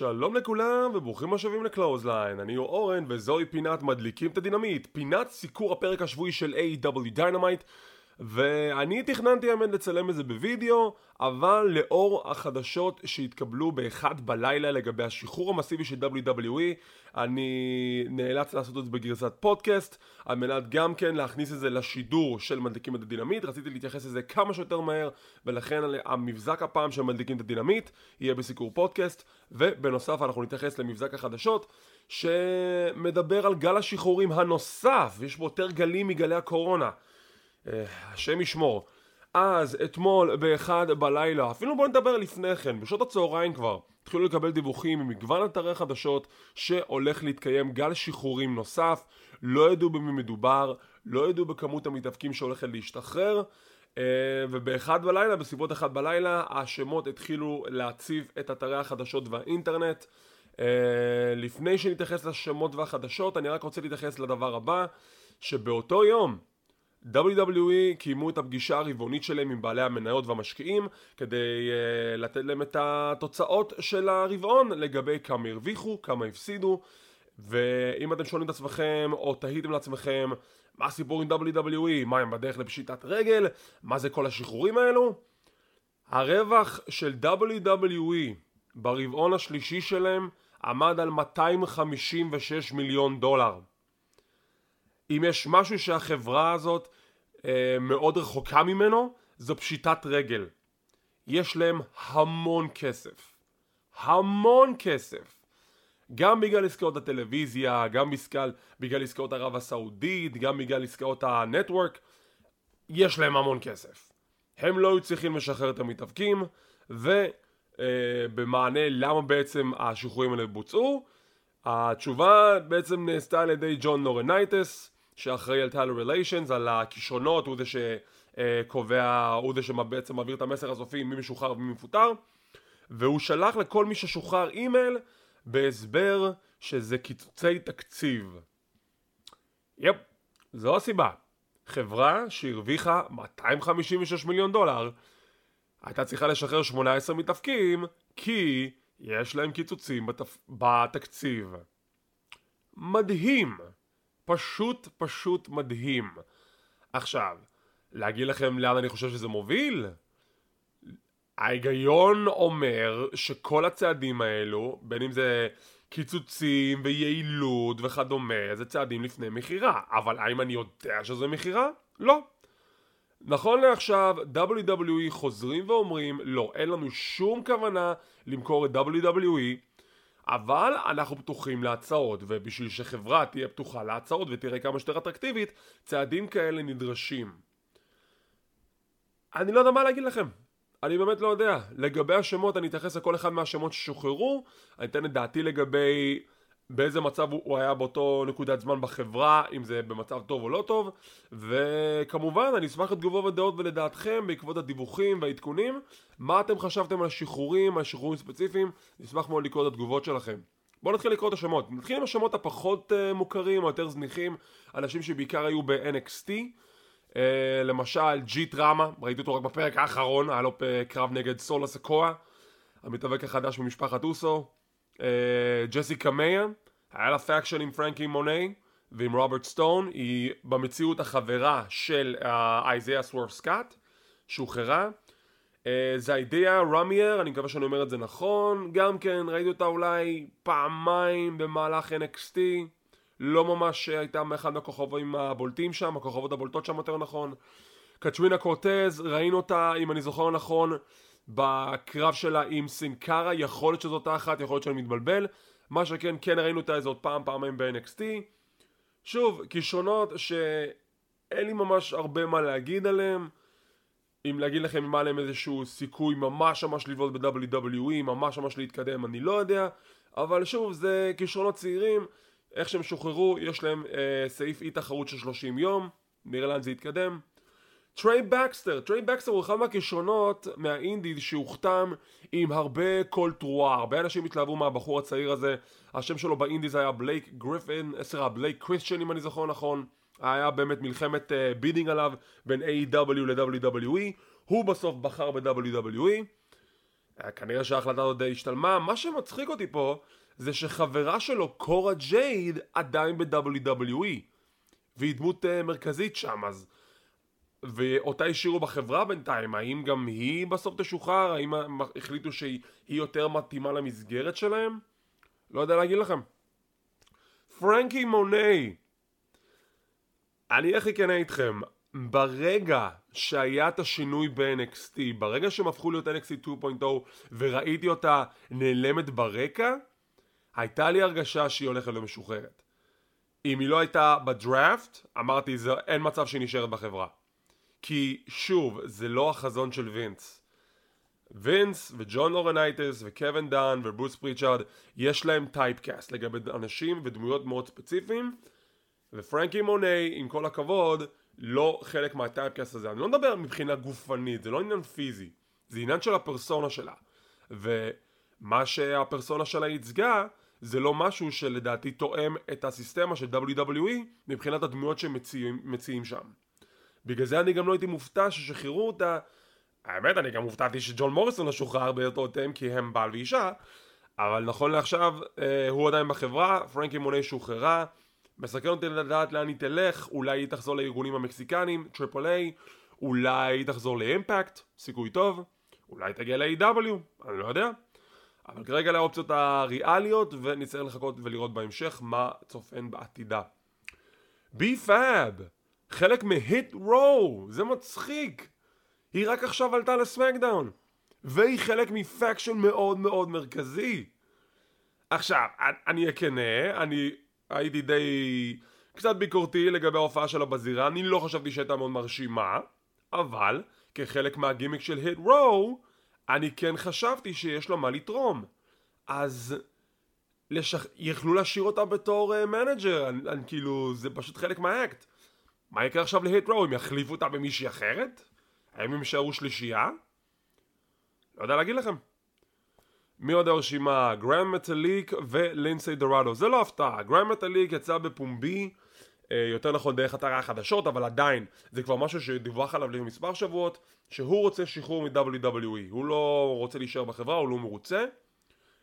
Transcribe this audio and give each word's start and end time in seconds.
שלום 0.00 0.36
לכולם 0.36 0.90
וברוכים 0.94 1.32
השבים 1.32 1.64
ל 1.64 1.70
Clothesline, 1.70 2.40
אני 2.40 2.56
אורן 2.56 3.04
וזוהי 3.08 3.44
פינת 3.44 3.82
מדליקים 3.82 4.30
את 4.30 4.38
הדינמיט, 4.38 4.86
פינת 4.92 5.28
סיקור 5.30 5.72
הפרק 5.72 6.02
השבועי 6.02 6.32
של 6.32 6.54
AEW 6.54 7.18
Dynamite 7.18 7.64
ואני 8.20 9.02
תכננתי 9.02 9.50
האמת 9.50 9.72
לצלם 9.72 10.10
את 10.10 10.14
זה 10.14 10.22
בווידאו, 10.22 10.94
אבל 11.20 11.66
לאור 11.70 12.30
החדשות 12.30 13.00
שהתקבלו 13.04 13.72
באחד 13.72 14.26
בלילה 14.26 14.70
לגבי 14.70 15.04
השחרור 15.04 15.50
המסיבי 15.50 15.84
של 15.84 15.96
WWE, 15.96 16.74
אני 17.16 18.04
נאלץ 18.10 18.54
לעשות 18.54 18.78
את 18.78 18.84
זה 18.84 18.90
בגרסת 18.90 19.32
פודקאסט, 19.40 19.98
על 20.24 20.36
מנת 20.36 20.68
גם 20.68 20.94
כן 20.94 21.14
להכניס 21.14 21.52
את 21.52 21.58
זה 21.58 21.70
לשידור 21.70 22.40
של 22.40 22.58
מדליקים 22.60 22.96
את 22.96 23.02
הדינמיט, 23.02 23.44
רציתי 23.44 23.70
להתייחס 23.70 24.04
לזה 24.04 24.22
כמה 24.22 24.54
שיותר 24.54 24.80
מהר, 24.80 25.08
ולכן 25.46 25.82
המבזק 26.04 26.62
הפעם 26.62 26.90
של 26.90 27.02
מדליקים 27.02 27.36
את 27.36 27.40
הדינמיט 27.40 27.90
יהיה 28.20 28.34
בסיקור 28.34 28.70
פודקאסט, 28.74 29.24
ובנוסף 29.52 30.22
אנחנו 30.22 30.42
נתייחס 30.42 30.78
למבזק 30.78 31.14
החדשות, 31.14 31.66
שמדבר 32.08 33.46
על 33.46 33.54
גל 33.54 33.76
השחרורים 33.76 34.32
הנוסף, 34.32 35.18
יש 35.22 35.36
בו 35.36 35.44
יותר 35.44 35.70
גלים 35.70 36.08
מגלי 36.08 36.34
הקורונה. 36.34 36.90
השם 37.66 38.40
ישמור. 38.40 38.86
אז 39.34 39.76
אתמול 39.84 40.36
באחד 40.36 40.86
בלילה, 40.90 41.50
אפילו 41.50 41.76
בוא 41.76 41.88
נדבר 41.88 42.16
לפני 42.16 42.56
כן, 42.56 42.80
בשעות 42.80 43.02
הצהריים 43.02 43.54
כבר, 43.54 43.78
התחילו 44.02 44.24
לקבל 44.24 44.50
דיווחים 44.50 44.98
ממגוון 44.98 45.44
אתרי 45.44 45.74
חדשות 45.74 46.26
שהולך 46.54 47.24
להתקיים 47.24 47.72
גל 47.72 47.94
שחרורים 47.94 48.54
נוסף, 48.54 49.04
לא 49.42 49.72
ידעו 49.72 49.90
במי 49.90 50.12
מדובר, 50.12 50.74
לא 51.06 51.30
ידעו 51.30 51.44
בכמות 51.44 51.86
המתאבקים 51.86 52.32
שהולכת 52.32 52.68
להשתחרר, 52.72 53.42
אה, 53.98 54.04
ובאחד 54.50 55.04
בלילה, 55.04 55.36
בסביבות 55.36 55.72
אחד 55.72 55.94
בלילה, 55.94 56.44
השמות 56.50 57.06
התחילו 57.06 57.64
להציף 57.68 58.32
את 58.40 58.50
אתרי 58.50 58.76
החדשות 58.76 59.28
והאינטרנט. 59.28 60.04
אה, 60.60 60.66
לפני 61.36 61.78
שנתייחס 61.78 62.24
לשמות 62.24 62.74
והחדשות, 62.74 63.36
אני 63.36 63.48
רק 63.48 63.62
רוצה 63.62 63.80
להתייחס 63.80 64.18
לדבר 64.18 64.54
הבא, 64.54 64.86
שבאותו 65.40 66.04
יום, 66.04 66.38
WWE 67.06 67.96
קיימו 67.98 68.30
את 68.30 68.38
הפגישה 68.38 68.78
הרבעונית 68.78 69.24
שלהם 69.24 69.50
עם 69.50 69.62
בעלי 69.62 69.82
המניות 69.82 70.26
והמשקיעים 70.26 70.88
כדי 71.16 71.36
uh, 71.36 72.16
לתת 72.16 72.44
להם 72.44 72.62
את 72.62 72.76
התוצאות 72.80 73.72
של 73.78 74.08
הרבעון 74.08 74.68
לגבי 74.68 75.18
כמה 75.24 75.48
הרוויחו, 75.48 76.02
כמה 76.02 76.26
הפסידו. 76.26 76.80
ואם 77.38 78.12
אתם 78.12 78.24
שואלים 78.24 78.44
את 78.44 78.54
עצמכם 78.54 79.10
או 79.12 79.34
תהיתם 79.34 79.70
לעצמכם 79.70 80.30
מה 80.78 80.86
הסיפור 80.86 81.22
עם 81.22 81.28
WWE, 81.32 82.06
מה 82.06 82.18
הם 82.18 82.30
בדרך 82.30 82.58
לפשיטת 82.58 83.04
רגל, 83.04 83.46
מה 83.82 83.98
זה 83.98 84.10
כל 84.10 84.26
השחרורים 84.26 84.78
האלו? 84.78 85.14
הרווח 86.08 86.80
של 86.88 87.14
WWE 87.22 88.34
ברבעון 88.74 89.32
השלישי 89.32 89.80
שלהם 89.80 90.28
עמד 90.64 91.00
על 91.00 91.10
256 91.10 92.72
מיליון 92.72 93.20
דולר 93.20 93.58
אם 95.10 95.24
יש 95.26 95.46
משהו 95.46 95.78
שהחברה 95.78 96.52
הזאת 96.52 96.88
אה, 97.44 97.76
מאוד 97.80 98.16
רחוקה 98.16 98.62
ממנו, 98.62 99.14
זו 99.38 99.56
פשיטת 99.56 99.98
רגל. 100.04 100.46
יש 101.26 101.56
להם 101.56 101.80
המון 102.06 102.68
כסף. 102.74 103.32
המון 104.00 104.74
כסף. 104.78 105.40
גם 106.14 106.40
בגלל 106.40 106.64
עסקאות 106.64 106.96
הטלוויזיה, 106.96 107.88
גם 107.88 108.10
בגלל, 108.10 108.52
בגלל 108.80 109.02
עסקאות 109.02 109.32
ערב 109.32 109.56
הסעודית, 109.56 110.36
גם 110.36 110.58
בגלל 110.58 110.84
עסקאות 110.84 111.24
ה 111.24 111.32
Network, 111.32 111.98
יש 112.88 113.18
להם 113.18 113.36
המון 113.36 113.58
כסף. 113.60 114.12
הם 114.58 114.78
לא 114.78 114.88
היו 114.88 115.00
צריכים 115.00 115.36
לשחרר 115.36 115.70
את 115.70 115.78
המתאבקים, 115.78 116.42
ובמענה 116.90 118.80
אה, 118.80 118.88
למה 118.90 119.22
בעצם 119.22 119.70
השחרורים 119.78 120.32
האלה 120.32 120.46
בוצעו, 120.46 121.04
התשובה 121.64 122.58
בעצם 122.68 123.08
נעשתה 123.08 123.40
על 123.40 123.50
ידי 123.50 123.76
ג'ון 123.80 124.02
לורנייטס, 124.02 124.90
שאחראי 125.20 125.62
על 125.62 125.70
talent 125.70 125.92
relations, 125.92 126.50
על 126.50 126.68
הכישרונות, 126.68 127.46
הוא 127.46 127.56
זה 127.56 127.64
שקובע, 127.64 129.26
הוא 129.42 129.54
זה 129.54 129.62
שבעצם 129.62 130.16
מעביר 130.16 130.36
את 130.36 130.42
המסר 130.42 130.70
הסופי 130.70 131.02
מי 131.02 131.16
משוחרר 131.16 131.52
ומי 131.52 131.72
מפוטר 131.72 132.12
והוא 132.90 133.18
שלח 133.18 133.56
לכל 133.56 133.86
מי 133.86 133.94
ששוחרר 133.94 134.50
אימייל 134.50 134.98
בהסבר 135.46 136.32
שזה 136.60 136.98
קיצוצי 136.98 137.58
תקציב. 137.58 138.36
יפ, 139.78 139.96
זו 140.52 140.76
הסיבה. 140.76 141.10
חברה 141.66 142.30
שהרוויחה 142.30 143.02
256 143.10 144.24
מיליון 144.24 144.52
דולר 144.52 144.90
הייתה 145.82 146.04
צריכה 146.04 146.26
לשחרר 146.26 146.62
18 146.62 147.16
מתאפקים 147.16 147.84
כי 148.16 148.70
יש 149.00 149.36
להם 149.36 149.52
קיצוצים 149.52 150.06
בתפ... 150.06 150.38
בתקציב. 150.48 151.54
מדהים. 152.76 153.58
פשוט 154.34 154.88
פשוט 154.98 155.48
מדהים. 155.48 156.10
עכשיו, 156.92 157.36
להגיד 157.92 158.26
לכם 158.26 158.58
לאן 158.58 158.76
אני 158.76 158.88
חושב 158.88 159.08
שזה 159.08 159.28
מוביל? 159.28 159.86
ההיגיון 161.38 162.26
אומר 162.26 163.08
שכל 163.14 163.64
הצעדים 163.64 164.20
האלו, 164.20 164.78
בין 164.82 165.02
אם 165.02 165.12
זה 165.12 165.48
קיצוצים 165.88 166.80
ויעילות 166.84 167.80
וכדומה, 167.80 168.54
זה 168.54 168.64
צעדים 168.64 169.04
לפני 169.04 169.28
מכירה. 169.28 169.80
אבל 169.90 170.18
האם 170.18 170.40
אני 170.40 170.52
יודע 170.52 171.04
שזה 171.04 171.26
מכירה? 171.26 171.68
לא. 172.00 172.20
נכון 173.20 173.60
לעכשיו, 173.60 174.16
WWE 174.34 175.10
חוזרים 175.10 175.70
ואומרים, 175.70 176.20
לא, 176.24 176.52
אין 176.54 176.68
לנו 176.68 176.90
שום 176.90 177.44
כוונה 177.44 177.94
למכור 178.26 178.66
את 178.66 178.70
WWE 178.76 179.69
אבל 180.30 180.72
אנחנו 180.90 181.16
פתוחים 181.16 181.62
להצעות, 181.62 182.20
ובשביל 182.28 182.68
שחברה 182.68 183.26
תהיה 183.26 183.48
פתוחה 183.48 183.82
להצעות 183.82 184.28
ותראה 184.30 184.58
כמה 184.58 184.78
שיותר 184.78 184.98
אטרקטיבית, 184.98 185.52
צעדים 185.84 186.26
כאלה 186.26 186.62
נדרשים. 186.62 187.32
אני 189.34 189.52
לא 189.52 189.58
יודע 189.58 189.70
מה 189.70 189.84
להגיד 189.84 190.04
לכם. 190.04 190.28
אני 190.82 190.98
באמת 190.98 191.20
לא 191.20 191.28
יודע. 191.28 191.58
לגבי 191.76 192.14
השמות, 192.14 192.56
אני 192.56 192.68
אתייחס 192.68 192.96
לכל 192.96 193.14
אחד 193.14 193.28
מהשמות 193.28 193.72
ששוחררו, 193.72 194.44
אני 194.78 194.86
אתן 194.86 195.04
את 195.04 195.12
דעתי 195.12 195.42
לגבי 195.42 196.22
באיזה 196.70 197.00
מצב 197.00 197.32
הוא 197.32 197.58
היה 197.58 197.74
באותו 197.74 198.24
נקודת 198.26 198.60
זמן 198.60 198.80
בחברה, 198.80 199.44
אם 199.52 199.64
זה 199.64 199.82
במצב 199.82 200.20
טוב 200.26 200.42
או 200.42 200.48
לא 200.48 200.64
טוב, 200.66 200.90
וכמובן 201.32 202.52
אני 202.56 202.66
אשמח 202.66 202.92
לתגובות 202.92 203.24
ודעות 203.24 203.54
ולדעתכם 203.58 204.24
בעקבות 204.26 204.56
הדיווחים 204.56 205.22
והעדכונים, 205.22 205.80
מה 206.18 206.40
אתם 206.40 206.58
חשבתם 206.58 207.00
על 207.00 207.06
השחרורים, 207.06 207.78
על 207.78 207.84
שחרורים 207.84 208.18
ספציפיים, 208.18 208.70
נשמח 209.00 209.28
מאוד 209.28 209.44
לקרוא 209.44 209.68
את 209.68 209.72
התגובות 209.72 210.04
שלכם. 210.04 210.36
בואו 210.82 210.94
נתחיל 210.94 211.12
לקרוא 211.12 211.28
את 211.28 211.34
השמות. 211.34 211.72
נתחיל 211.72 211.96
עם 211.96 212.02
השמות 212.02 212.34
הפחות 212.34 212.92
uh, 212.92 213.14
מוכרים 213.14 213.62
או 213.62 213.68
יותר 213.68 213.88
זניחים, 213.88 214.36
אנשים 214.74 215.02
שבעיקר 215.02 215.46
היו 215.46 215.62
ב-NXT, 215.62 216.30
אה, 217.16 217.62
למשל 217.64 218.20
ג'יט 218.20 218.46
ראמה, 218.46 218.90
ראיתי 219.02 219.20
אותו 219.20 219.34
רק 219.34 219.42
בפרק 219.42 219.76
האחרון, 219.76 220.30
היה 220.30 220.42
לו 220.42 220.52
קרב 220.88 221.12
נגד 221.12 221.38
סולו 221.38 221.66
סיקואה, 221.66 222.12
המתאבק 222.82 223.24
החדש 223.24 223.58
ממשפחת 223.58 224.04
אוסו, 224.04 224.36
אה, 224.36 224.59
ג'סי 225.70 226.10
קמאיה, 226.10 226.46
היה 226.92 227.10
לה 227.10 227.18
faction 227.18 227.60
עם 227.60 227.70
פרנקי 227.70 228.06
מוני 228.06 228.54
ועם 228.92 229.16
רוברט 229.16 229.44
סטון, 229.44 229.88
היא 229.94 230.32
במציאות 230.44 231.00
החברה 231.00 231.64
של 231.68 232.16
אייזיה 232.64 232.96
אה, 232.96 233.02
סוורב 233.02 233.30
סקוט, 233.30 233.74
שוחררה. 234.28 234.88
אה, 235.66 235.94
זיידה 235.96 236.60
ראמיר, 236.60 237.20
אני 237.20 237.30
מקווה 237.30 237.48
שאני 237.48 237.64
אומר 237.64 237.82
את 237.82 237.90
זה 237.90 237.96
נכון, 237.96 238.70
גם 238.72 238.98
כן 238.98 239.26
ראיתי 239.28 239.48
אותה 239.48 239.64
אולי 239.64 240.26
פעמיים 240.42 241.38
במהלך 241.38 241.92
NXT, 241.92 242.38
לא 243.20 243.44
ממש 243.44 243.88
הייתה 243.88 244.24
מאחד 244.24 244.52
מהכוכבים 244.52 245.14
הבולטים 245.14 245.72
שם, 245.72 245.96
הכוכבות 245.96 246.32
הבולטות 246.32 246.64
שם 246.64 246.76
יותר 246.76 246.96
נכון. 246.96 247.34
קטרינה 247.98 248.38
קורטז, 248.38 249.00
ראינו 249.00 249.36
אותה, 249.36 249.72
אם 249.74 249.90
אני 249.90 250.02
זוכר 250.02 250.30
נכון, 250.30 250.72
בקרב 251.34 252.14
שלה 252.14 252.42
עם 252.50 252.68
סינקרה, 252.68 253.34
יכול 253.34 253.72
להיות 253.72 253.82
שזאת 253.82 254.08
אחת, 254.08 254.40
יכול 254.40 254.54
להיות 254.54 254.62
שאני 254.62 254.82
מתבלבל, 254.82 255.26
מה 255.70 255.86
שכן, 255.86 256.14
כן 256.20 256.38
ראינו 256.38 256.60
אותה 256.60 256.74
איזה 256.74 256.88
עוד 256.88 256.96
פעם, 256.96 257.22
פעמיים 257.24 257.58
ב-NXT. 257.58 258.00
שוב, 259.04 259.44
כישרונות 259.50 260.12
שאין 260.16 261.46
לי 261.46 261.52
ממש 261.52 261.92
הרבה 261.92 262.26
מה 262.26 262.40
להגיד 262.40 262.86
עליהם. 262.86 263.28
אם 264.30 264.38
להגיד 264.40 264.62
לכם 264.62 264.84
אם 264.84 264.94
היה 264.94 265.04
להם 265.04 265.18
איזשהו 265.18 265.66
סיכוי 265.66 266.14
ממש 266.14 266.64
ממש 266.64 266.88
לבעוט 266.88 267.12
ב-WWE, 267.12 268.02
ממש 268.02 268.38
ממש 268.38 268.58
להתקדם, 268.58 269.04
אני 269.04 269.20
לא 269.20 269.32
יודע. 269.32 269.68
אבל 270.16 270.44
שוב, 270.44 270.72
זה 270.72 271.12
כישרונות 271.16 271.54
צעירים, 271.54 272.06
איך 272.54 272.68
שהם 272.68 272.82
שוחררו, 272.82 273.36
יש 273.40 273.62
להם 273.62 273.84
אה, 273.86 274.28
סעיף 274.28 274.62
אי 274.62 274.70
תחרות 274.70 275.08
של 275.08 275.18
30 275.18 275.58
יום, 275.58 275.88
נראה 276.24 276.46
לאן 276.46 276.62
זה 276.62 276.70
יתקדם. 276.70 277.20
טריי 277.94 278.22
בקסטר, 278.22 278.80
טריי 278.80 279.02
בקסטר 279.02 279.32
הוא 279.32 279.40
אחד 279.40 279.54
מהכישרונות 279.54 280.48
מה 280.56 280.71
indies 280.71 281.18
שהוחתם 281.18 281.92
עם 282.32 282.52
הרבה 282.52 283.04
קול 283.04 283.32
תרועה, 283.32 283.74
הרבה 283.74 284.00
אנשים 284.00 284.24
התלהבו 284.24 284.56
מהבחור 284.56 284.98
הצעיר 284.98 285.32
הזה, 285.32 285.56
השם 285.94 286.18
שלו 286.18 286.36
ב 286.36 286.41
indies 286.41 286.74
היה 286.74 286.92
בלייק 286.92 287.28
גריפין, 287.38 287.94
סליחה 288.02 288.28
בלייק 288.28 288.64
קריסטיאן 288.64 289.00
אם 289.00 289.12
אני 289.12 289.20
זוכר 289.20 289.46
נכון, 289.46 289.86
היה 290.20 290.50
באמת 290.50 290.80
מלחמת 290.80 291.32
uh, 291.32 291.58
bidding 291.58 291.88
עליו 291.88 292.12
בין 292.46 292.62
AEW 292.62 293.12
ל-WWE, 293.12 294.12
הוא 294.44 294.64
בסוף 294.64 294.96
בחר 294.96 295.30
ב-WWE, 295.30 296.24
כנראה 297.36 297.64
שההחלטה 297.64 298.02
הזאת 298.02 298.18
די 298.18 298.32
השתלמה, 298.32 298.78
מה 298.78 298.96
שמצחיק 298.96 299.48
אותי 299.48 299.66
פה 299.66 300.00
זה 300.36 300.52
שחברה 300.52 301.20
שלו, 301.20 301.48
קורה 301.48 301.94
ג'ייד, 301.94 302.58
עדיין 302.72 303.18
ב-WWE 303.18 304.20
והיא 304.96 305.14
דמות 305.14 305.44
uh, 305.44 305.62
מרכזית 305.62 306.16
שם, 306.16 306.44
אז... 306.44 306.66
ואותה 307.62 308.24
השאירו 308.24 308.60
בחברה 308.60 309.04
בינתיים, 309.04 309.54
האם 309.54 309.82
גם 309.86 310.06
היא 310.06 310.46
בסוף 310.46 310.74
תשוחרר? 310.78 311.32
האם 311.32 311.52
החליטו 311.96 312.32
שהיא 312.32 312.60
יותר 312.88 313.28
מתאימה 313.28 313.72
למסגרת 313.72 314.36
שלהם? 314.36 314.78
לא 315.50 315.60
יודע 315.60 315.76
להגיד 315.76 315.98
לכם. 315.98 316.20
פרנקי 317.58 318.04
מוני 318.04 318.74
אני 320.50 320.76
הכי 320.76 320.94
כנה 320.94 321.16
איתכם, 321.16 321.60
ברגע 321.94 322.88
שהיה 323.12 323.68
את 323.68 323.78
השינוי 323.78 324.28
ב-NXT, 324.28 324.98
ברגע 325.18 325.50
שהם 325.50 325.68
הפכו 325.68 325.90
להיות 325.90 326.08
NXT 326.08 326.46
2.0 326.46 326.84
וראיתי 327.32 327.88
אותה 327.88 328.24
נעלמת 328.50 329.10
ברקע, 329.10 329.74
הייתה 330.56 330.90
לי 330.90 331.02
הרגשה 331.02 331.48
שהיא 331.48 331.68
הולכת 331.68 331.92
למשוחררת. 331.92 332.62
אם 333.44 333.60
היא 333.60 333.68
לא 333.68 333.78
הייתה 333.78 334.16
בדראפט, 334.24 335.06
אמרתי 335.18 335.56
אין 335.86 336.02
מצב 336.04 336.26
שהיא 336.26 336.42
נשארת 336.42 336.70
בחברה. 336.70 337.06
כי 337.82 338.22
שוב, 338.28 338.80
זה 338.84 339.08
לא 339.08 339.30
החזון 339.30 339.72
של 339.72 339.88
וינס. 339.88 340.42
וינס 341.30 341.92
וג'ון 341.96 342.32
לורנייטס 342.32 343.02
וקווין 343.06 343.50
דאן 343.50 343.80
וברוס 343.84 344.16
פריצ'ארד 344.16 344.60
יש 344.96 345.26
להם 345.26 345.46
typecast 345.46 346.12
לגבי 346.12 346.50
אנשים 346.54 347.00
ודמויות 347.04 347.46
מאוד 347.46 347.68
ספציפיים 347.68 348.36
ופרנקי 349.12 349.62
מוני 349.62 350.12
עם 350.14 350.28
כל 350.28 350.46
הכבוד 350.46 351.02
לא 351.38 351.80
חלק 351.82 352.14
מה 352.14 352.26
typecast 352.26 352.74
הזה. 352.74 352.90
אני 352.90 353.00
לא 353.00 353.08
מדבר 353.08 353.36
מבחינה 353.36 353.74
גופנית 353.74 354.42
זה 354.42 354.50
לא 354.50 354.60
עניין 354.60 354.82
פיזי 354.82 355.30
זה 355.68 355.80
עניין 355.80 356.00
של 356.00 356.14
הפרסונה 356.14 356.70
שלה. 356.70 356.94
ומה 357.50 358.66
שהפרסונה 358.66 359.44
שלה 359.44 359.68
ייצגה 359.68 360.26
זה 360.60 360.80
לא 360.80 360.94
משהו 360.94 361.32
שלדעתי 361.32 361.90
תואם 361.90 362.36
את 362.52 362.64
הסיסטמה 362.64 363.16
של 363.16 363.26
WWE 363.26 364.04
מבחינת 364.28 364.62
הדמויות 364.62 364.98
שמציעים 364.98 366.04
שם 366.04 366.24
בגלל 367.06 367.26
זה 367.26 367.40
אני 367.40 367.52
גם 367.52 367.66
לא 367.66 367.72
הייתי 367.72 367.86
מופתע 367.86 368.30
ששחררו 368.30 368.86
אותה. 368.86 369.18
האמת 369.84 370.16
אני 370.16 370.30
גם 370.30 370.42
הופתעתי 370.42 370.80
שג'ון 370.80 371.12
מוריסון 371.12 371.46
לא 371.46 371.52
שוחרר 371.52 371.92
באותו 371.92 372.28
time 372.28 372.52
כי 372.52 372.72
הם 372.72 372.92
בעל 372.92 373.10
ואישה. 373.10 373.52
אבל 374.18 374.44
נכון 374.44 374.70
לעכשיו 374.70 375.14
אה, 375.38 375.68
הוא 375.68 375.88
עדיין 375.88 376.08
בחברה, 376.08 376.68
פרנקי 376.72 376.98
מוני 376.98 377.22
שוחררה. 377.22 377.84
מסקרן 378.38 378.68
אותי 378.68 378.88
לדעת 378.88 379.32
לאן 379.32 379.48
היא 379.48 379.56
תלך, 379.56 380.08
אולי 380.08 380.40
היא 380.40 380.48
תחזור 380.48 380.76
לארגונים 380.76 381.14
המקסיקנים, 381.14 381.88
Triple 381.92 382.26
A, 382.26 382.52
אולי 383.02 383.58
היא 383.58 383.66
תחזור 383.66 383.98
לאימפקט, 383.98 384.60
סיכוי 384.78 385.10
טוב, 385.10 385.44
אולי 385.88 386.12
תגיע 386.12 386.36
ל-AW, 386.36 387.28
אני 387.28 387.38
לא 387.38 387.46
יודע. 387.46 387.70
אבל 388.48 388.64
כרגע 388.64 388.92
לאופציות 388.92 389.30
הריאליות 389.30 390.34
ונצטרך 390.42 390.86
לחכות 390.86 391.16
ולראות 391.22 391.54
בהמשך 391.54 391.98
מה 392.02 392.30
צופן 392.48 392.90
בעתידה. 392.90 393.42
בי 394.52 394.76
פאב, 394.76 395.34
חלק 395.90 396.24
מהיט 396.24 396.74
רו, 396.74 397.46
זה 397.50 397.64
מצחיק. 397.64 398.48
היא 399.12 399.30
רק 399.30 399.44
עכשיו 399.44 399.74
עלתה 399.74 399.96
לסמקדאון, 399.96 400.70
והיא 401.24 401.58
חלק 401.58 401.90
מפקשן 401.90 402.56
מאוד 402.56 402.98
מאוד 402.98 403.28
מרכזי. 403.28 404.04
עכשיו, 405.10 405.46
אני 405.86 406.00
אהיה 406.00 406.12
כנה, 406.12 406.82
אני 406.82 407.10
הייתי 407.50 407.82
די 407.82 408.56
קצת 408.96 409.16
ביקורתי 409.16 409.70
לגבי 409.70 409.98
ההופעה 409.98 410.28
שלה 410.28 410.44
בזירה, 410.44 410.86
אני 410.86 411.02
לא 411.02 411.18
חשבתי 411.18 411.50
שהייתה 411.50 411.76
מאוד 411.76 411.90
מרשימה, 411.90 412.58
אבל 413.12 413.62
כחלק 413.94 414.36
מהגימיק 414.36 414.80
של 414.80 414.98
Hit 414.98 415.18
Row, 415.18 415.80
אני 416.28 416.50
כן 416.50 416.76
חשבתי 416.76 417.34
שיש 417.34 417.70
לה 417.70 417.76
מה 417.76 417.90
לתרום. 417.90 418.44
אז 419.06 419.56
לשח... 420.50 420.86
יכלו 420.96 421.34
להשאיר 421.34 421.64
אותה 421.64 421.84
בתור 421.84 422.34
uh, 422.34 422.46
manager, 422.46 423.08
אני, 423.08 423.28
אני, 423.28 423.42
כאילו, 423.46 423.94
זה 423.94 424.10
פשוט 424.10 424.36
חלק 424.36 424.58
מהאקט. 424.58 425.06
מה 425.70 425.84
יקרה 425.86 426.02
עכשיו 426.02 426.24
ל 426.24 426.30
Hit 426.30 426.48
Row? 426.48 426.64
הם 426.64 426.72
יחליפו 426.72 427.12
אותה 427.12 427.28
במישהי 427.28 427.68
אחרת? 427.68 428.22
האם 428.74 428.92
הם 428.92 428.98
יישארו 428.98 429.32
שלישייה? 429.32 429.90
לא 431.38 431.42
יודע 431.42 431.56
להגיד 431.56 431.76
לכם. 431.76 431.94
מי 433.18 433.32
עוד 433.32 433.48
ברשימה? 433.48 434.14
גראן 434.14 434.52
מטאליק 434.52 435.12
ולינסי 435.28 435.94
דורדו 435.94 436.34
זה 436.34 436.48
לא 436.48 436.60
הפתעה, 436.60 437.02
גראן 437.02 437.28
מטאליק 437.28 437.72
יצא 437.72 437.98
בפומבי 437.98 438.70
אה, 439.32 439.46
יותר 439.50 439.72
נכון 439.72 439.96
דרך 439.96 440.14
אתר 440.14 440.26
החדשות 440.26 440.86
אבל 440.86 441.04
עדיין 441.04 441.44
זה 441.72 441.82
כבר 441.82 441.96
משהו 441.96 442.20
שדיווח 442.20 442.74
עליו 442.74 442.90
לפני 442.90 443.06
מספר 443.06 443.34
שבועות 443.34 443.78
שהוא 444.10 444.40
רוצה 444.40 444.66
שחרור 444.66 445.02
מ-WWE 445.02 445.90
הוא 445.90 446.04
לא 446.04 446.54
רוצה 446.58 446.78
להישאר 446.78 447.04
בחברה, 447.04 447.36
הוא 447.36 447.48
לא 447.48 447.58
מרוצה 447.58 448.04